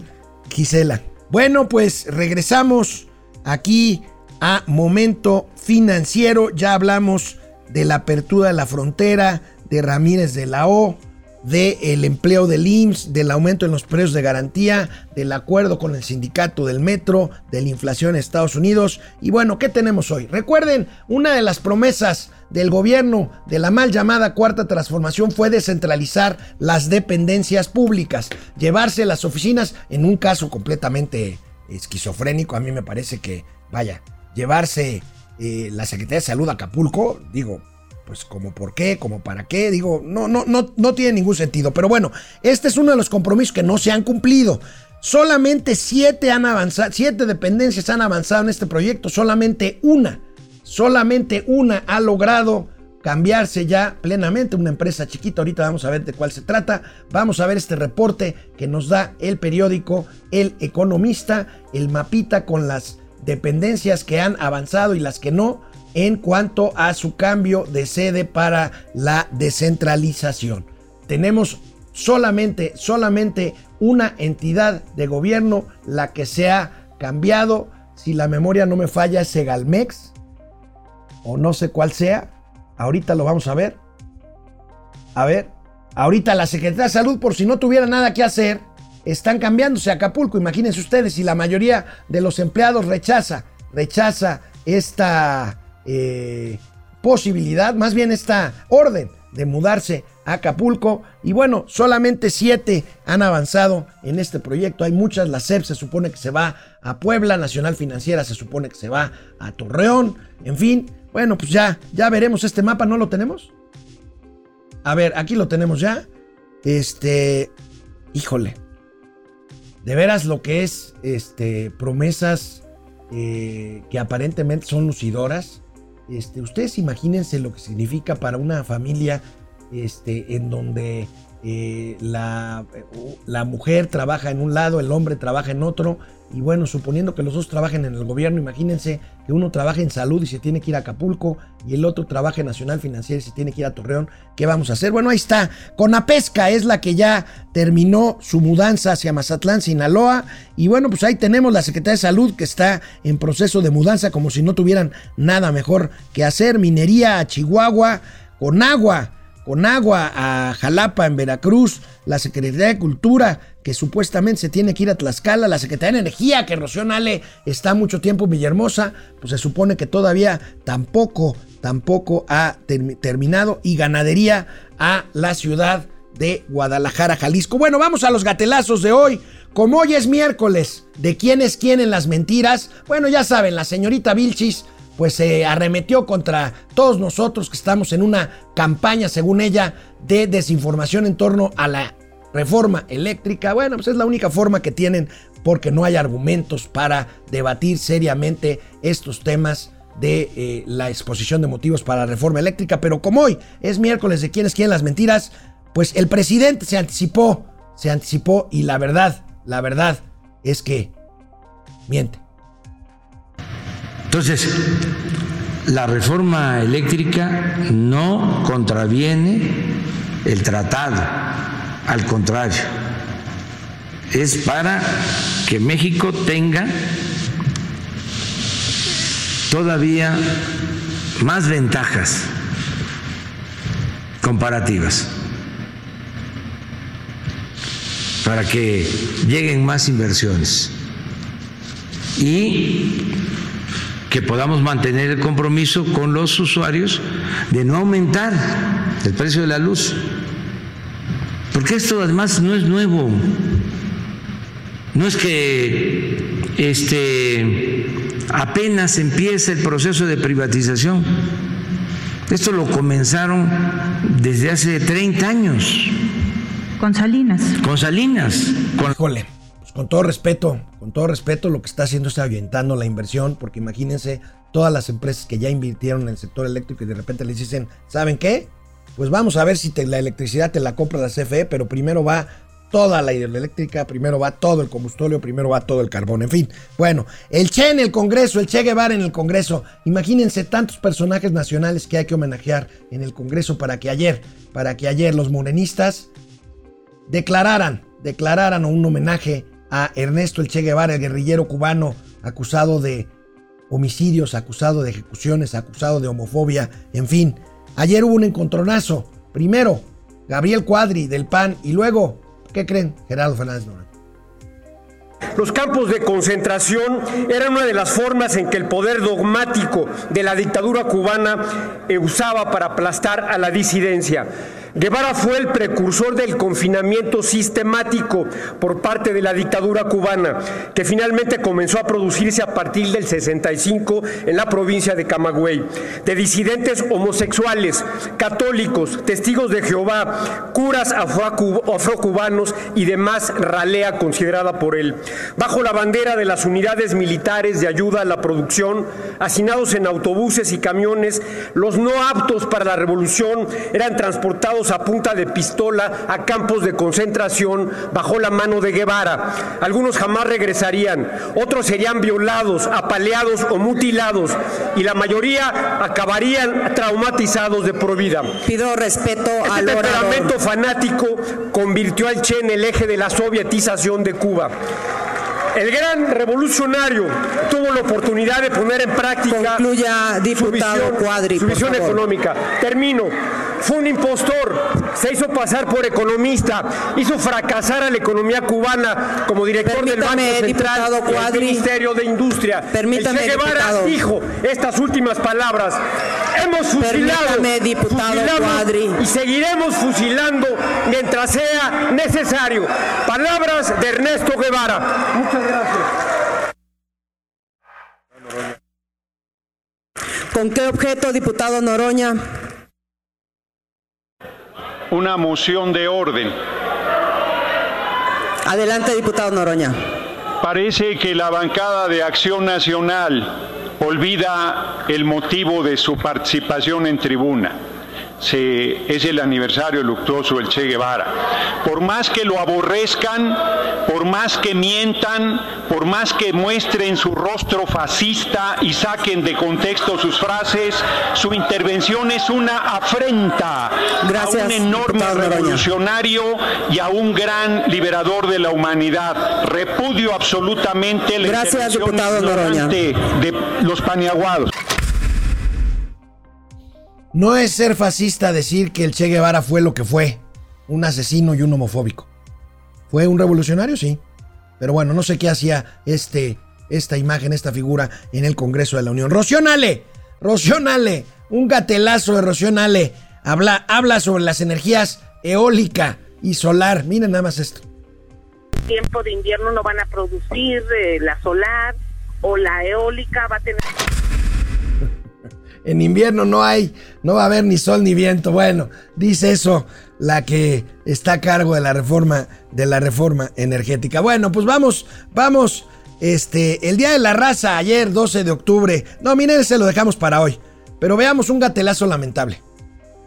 [0.49, 1.03] Gisela.
[1.29, 3.09] Bueno, pues regresamos
[3.43, 4.01] aquí
[4.39, 6.49] a Momento Financiero.
[6.49, 10.97] Ya hablamos de la apertura de la frontera, de Ramírez de la O,
[11.43, 16.03] del empleo del IMSS, del aumento en los precios de garantía, del acuerdo con el
[16.03, 18.99] sindicato del metro, de la inflación en Estados Unidos.
[19.21, 20.27] Y bueno, ¿qué tenemos hoy?
[20.27, 26.37] Recuerden, una de las promesas del gobierno de la mal llamada cuarta transformación fue descentralizar
[26.57, 32.55] las dependencias públicas, llevarse las oficinas en un caso completamente esquizofrénico.
[32.55, 34.01] A mí me parece que, vaya,
[34.35, 35.03] llevarse
[35.39, 37.61] eh, la Secretaría de Salud a Acapulco, digo,
[38.09, 41.75] pues como por qué, como para qué, digo, no, no, no, no tiene ningún sentido.
[41.75, 44.59] Pero bueno, este es uno de los compromisos que no se han cumplido.
[44.99, 50.21] Solamente siete han avanzado, siete dependencias han avanzado en este proyecto, solamente una,
[50.63, 52.67] solamente una ha logrado
[53.03, 56.81] cambiarse ya plenamente, una empresa chiquita, ahorita vamos a ver de cuál se trata,
[57.11, 62.67] vamos a ver este reporte que nos da el periódico El Economista, el mapita con
[62.67, 65.61] las dependencias que han avanzado y las que no
[65.93, 70.65] en cuanto a su cambio de sede para la descentralización.
[71.07, 71.59] Tenemos
[71.93, 78.75] solamente, solamente una entidad de gobierno la que se ha cambiado, si la memoria no
[78.75, 80.13] me falla, es Segalmex,
[81.23, 82.31] o no sé cuál sea,
[82.77, 83.77] ahorita lo vamos a ver.
[85.15, 85.49] A ver,
[85.95, 88.61] ahorita la Secretaría de Salud, por si no tuviera nada que hacer,
[89.05, 90.37] están cambiándose a Acapulco.
[90.37, 96.59] Imagínense ustedes, si la mayoría de los empleados rechaza, rechaza esta eh,
[97.01, 101.03] posibilidad, más bien esta orden de mudarse a Acapulco.
[101.23, 104.83] Y bueno, solamente siete han avanzado en este proyecto.
[104.83, 105.29] Hay muchas.
[105.29, 108.89] La SEP se supone que se va a Puebla, Nacional Financiera se supone que se
[108.89, 110.17] va a Torreón.
[110.43, 112.85] En fin, bueno, pues ya, ya veremos este mapa.
[112.85, 113.51] ¿No lo tenemos?
[114.83, 116.07] A ver, aquí lo tenemos ya.
[116.63, 117.51] Este,
[118.13, 118.55] híjole.
[119.83, 122.63] De veras lo que es este, promesas
[123.11, 125.61] eh, que aparentemente son lucidoras.
[126.09, 129.21] Este, ustedes imagínense lo que significa para una familia
[129.71, 131.07] este, en donde
[131.43, 132.65] eh, la,
[133.25, 135.99] la, mujer trabaja en un lado, el hombre trabaja en otro.
[136.31, 139.89] Y bueno, suponiendo que los dos trabajen en el gobierno, imagínense que uno trabaja en
[139.89, 143.17] salud y se tiene que ir a Acapulco y el otro trabaja en Nacional Financiera
[143.17, 144.09] y se tiene que ir a Torreón.
[144.35, 144.91] ¿Qué vamos a hacer?
[144.91, 145.49] Bueno, ahí está.
[145.75, 150.25] Conapesca es la que ya terminó su mudanza hacia Mazatlán, Sinaloa.
[150.55, 154.11] Y bueno, pues ahí tenemos la Secretaría de Salud que está en proceso de mudanza
[154.11, 156.59] como si no tuvieran nada mejor que hacer.
[156.59, 158.01] Minería a Chihuahua,
[158.37, 159.13] con agua
[159.49, 164.83] con agua a Jalapa en Veracruz, la Secretaría de Cultura que supuestamente se tiene que
[164.83, 168.93] ir a Tlaxcala, la Secretaría de Energía que Rocío Nale está mucho tiempo en Villahermosa,
[169.19, 172.57] pues se supone que todavía tampoco, tampoco ha
[173.01, 174.45] terminado y ganadería
[174.77, 177.57] a la ciudad de Guadalajara, Jalisco.
[177.57, 179.19] Bueno, vamos a los gatelazos de hoy.
[179.53, 182.69] Como hoy es miércoles, ¿de quién es quién en las mentiras?
[182.85, 184.65] Bueno, ya saben, la señorita Vilchis
[184.99, 189.73] pues se arremetió contra todos nosotros que estamos en una campaña, según ella,
[190.05, 191.95] de desinformación en torno a la
[192.33, 193.53] reforma eléctrica.
[193.53, 195.07] Bueno, pues es la única forma que tienen
[195.41, 199.71] porque no hay argumentos para debatir seriamente estos temas
[200.01, 202.81] de eh, la exposición de motivos para la reforma eléctrica.
[202.81, 205.31] Pero como hoy es miércoles de quienes quieren las mentiras,
[205.73, 207.45] pues el presidente se anticipó,
[207.77, 209.99] se anticipó y la verdad, la verdad
[210.43, 210.91] es que
[211.87, 212.19] miente.
[214.09, 214.49] Entonces,
[215.67, 219.39] la reforma eléctrica no contraviene
[220.25, 220.99] el tratado,
[221.85, 222.59] al contrario,
[224.11, 224.81] es para
[225.47, 226.65] que México tenga
[229.51, 230.17] todavía
[231.21, 232.21] más ventajas
[234.21, 235.07] comparativas,
[238.25, 238.89] para que
[239.27, 240.71] lleguen más inversiones
[242.17, 243.13] y
[244.09, 247.01] que podamos mantener el compromiso con los usuarios
[247.51, 248.33] de no aumentar
[249.05, 249.95] el precio de la luz.
[251.53, 253.11] Porque esto además no es nuevo.
[254.93, 256.17] No es que
[256.57, 257.85] este
[258.29, 261.03] apenas empieza el proceso de privatización.
[262.29, 263.49] Esto lo comenzaron
[264.21, 265.87] desde hace 30 años.
[266.79, 267.41] Con Salinas.
[267.63, 268.53] Con Salinas.
[268.77, 268.93] Con...
[268.95, 269.25] Pues,
[269.79, 273.59] con todo respeto, con todo respeto, lo que está haciendo es ahuyentando la inversión, porque
[273.59, 274.19] imagínense
[274.51, 277.69] todas las empresas que ya invirtieron en el sector eléctrico y de repente les dicen,
[277.87, 278.49] ¿saben qué?
[278.97, 282.27] Pues vamos a ver si la electricidad te la compra la CFE, pero primero va
[282.71, 286.49] toda la hidroeléctrica, primero va todo el combustorio, primero va todo el carbón, en fin.
[286.77, 289.63] Bueno, el Che en el Congreso, el Che Guevara en el Congreso.
[289.85, 294.75] Imagínense tantos personajes nacionales que hay que homenajear en el Congreso para que ayer, para
[294.75, 296.09] que ayer los morenistas
[297.07, 303.07] declararan, declararan un homenaje a Ernesto El Che Guevara, el guerrillero cubano acusado de
[303.69, 307.35] homicidios, acusado de ejecuciones, acusado de homofobia, en fin.
[307.75, 309.09] Ayer hubo un encontronazo.
[309.31, 309.81] Primero,
[310.27, 312.19] Gabriel Cuadri del PAN y luego,
[312.51, 312.95] ¿qué creen?
[313.07, 313.89] Gerardo Fernández Noroña.
[315.37, 316.99] Los campos de concentración
[317.29, 322.51] eran una de las formas en que el poder dogmático de la dictadura cubana usaba
[322.51, 324.27] para aplastar a la disidencia.
[324.75, 328.27] Guevara fue el precursor del confinamiento sistemático
[328.59, 330.37] por parte de la dictadura cubana,
[330.75, 335.65] que finalmente comenzó a producirse a partir del 65 en la provincia de Camagüey,
[336.05, 337.83] de disidentes homosexuales,
[338.17, 344.95] católicos, testigos de Jehová, curas afrocubanos y demás ralea considerada por él.
[345.35, 348.85] Bajo la bandera de las unidades militares de ayuda a la producción,
[349.17, 351.23] hacinados en autobuses y camiones,
[351.55, 356.73] los no aptos para la revolución eran transportados a punta de pistola a campos de
[356.73, 359.57] concentración bajo la mano de Guevara.
[359.61, 364.31] Algunos jamás regresarían, otros serían violados, apaleados o mutilados
[364.75, 368.21] y la mayoría acabarían traumatizados de por vida.
[368.45, 371.07] Pido respeto este al temperamento fanático
[371.51, 374.49] convirtió al Che en el eje de la sovietización de Cuba.
[375.55, 377.05] El gran revolucionario
[377.49, 381.73] tuvo la oportunidad de poner en práctica Concluya, diputado su visión, Cuadri, su por visión
[381.73, 381.89] favor.
[381.89, 382.35] económica.
[382.61, 383.05] Termino.
[383.61, 386.63] Fue un impostor, se hizo pasar por economista,
[386.95, 390.91] hizo fracasar a la economía cubana como director del Banco Permítame, Central
[391.29, 391.41] y del.
[391.41, 392.61] Ministerio de Industria.
[392.61, 393.85] Permítame, El Che Guevara diputado.
[393.85, 395.75] dijo estas últimas palabras.
[396.43, 398.89] Hemos fusilado, Permítame, diputado fusilamos Cuadri.
[399.01, 400.47] y seguiremos fusilando
[400.89, 402.65] mientras sea necesario.
[403.05, 404.79] Palabras de Ernesto Guevara.
[405.15, 405.77] Muchas gracias.
[410.33, 412.13] ¿Con qué objeto, diputado Noroña?
[414.91, 416.33] Una moción de orden.
[418.45, 419.71] Adelante, diputado Noroña.
[420.41, 423.23] Parece que la bancada de Acción Nacional
[423.79, 427.51] olvida el motivo de su participación en tribuna.
[428.19, 431.61] Se- es el aniversario luctuoso del Che Guevara.
[431.65, 433.35] Por más que lo aborrezcan,
[433.87, 435.39] por más que mientan,
[435.69, 440.75] por más que muestren su rostro fascista y saquen de contexto sus frases,
[441.13, 443.71] su intervención es una afrenta
[444.07, 446.37] Gracias, a un enorme revolucionario
[446.69, 449.45] y a un gran liberador de la humanidad.
[449.45, 454.49] Repudio absolutamente la Gracias, diputado de los paniaguados.
[457.13, 460.19] No es ser fascista decir que el Che Guevara fue lo que fue,
[460.67, 462.07] un asesino y un homofóbico.
[462.89, 463.75] ¿Fue un revolucionario?
[463.77, 463.99] Sí.
[464.59, 466.37] Pero bueno, no sé qué hacía este,
[466.69, 469.09] esta imagen, esta figura en el Congreso de la Unión.
[469.09, 469.83] Rocío Nale,
[470.21, 472.93] Rocío Nale, un gatelazo de Rocío Nale.
[473.23, 476.83] Habla, habla sobre las energías eólica y solar.
[476.83, 477.61] Miren nada más esto.
[478.67, 481.75] tiempo de invierno no van a producir eh, la solar
[482.21, 483.61] o la eólica va a tener
[485.65, 488.31] En invierno no hay, no va a haber ni sol ni viento.
[488.31, 489.65] Bueno, dice eso
[489.99, 493.99] la que está a cargo de la reforma, de la reforma energética.
[494.01, 495.65] Bueno, pues vamos, vamos.
[495.99, 498.85] Este, el día de la raza, ayer, 12 de octubre.
[499.01, 500.39] No, miren, se lo dejamos para hoy.
[500.79, 502.41] Pero veamos un gatelazo lamentable.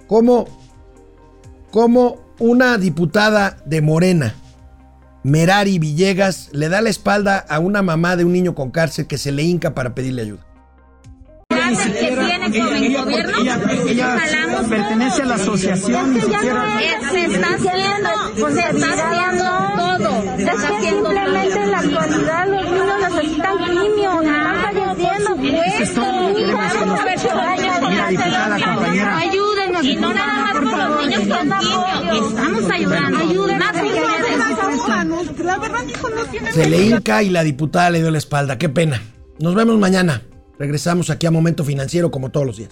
[0.06, 0.46] Como,
[1.70, 4.34] como una diputada de Morena,
[5.22, 9.16] Merari Villegas, le da la espalda a una mamá de un niño con cárcel que
[9.16, 10.46] se le hinca para pedirle ayuda.
[12.58, 13.38] Con el gobierno,
[14.18, 19.44] jalamos pertenece a la asociación, Se está haciendo, se está haciendo
[19.76, 20.22] todo.
[20.36, 24.22] Se está haciendo simplemente en la actualidad los niños necesitan quimio,
[25.82, 27.42] están falleciendo.
[29.16, 29.84] Ayúdenos.
[29.84, 32.28] Y no nada más con los niños con quimio.
[32.28, 33.18] Estamos ayudando.
[33.18, 33.58] Ayúdenos.
[33.58, 38.00] Más niños de La verdad, hijo, no tiene Se le hinca y la diputada le
[38.00, 38.58] dio la espalda.
[38.58, 39.00] Qué pena.
[39.38, 40.22] Nos vemos mañana.
[40.58, 42.70] Regresamos aquí a Momento Financiero como todos los días.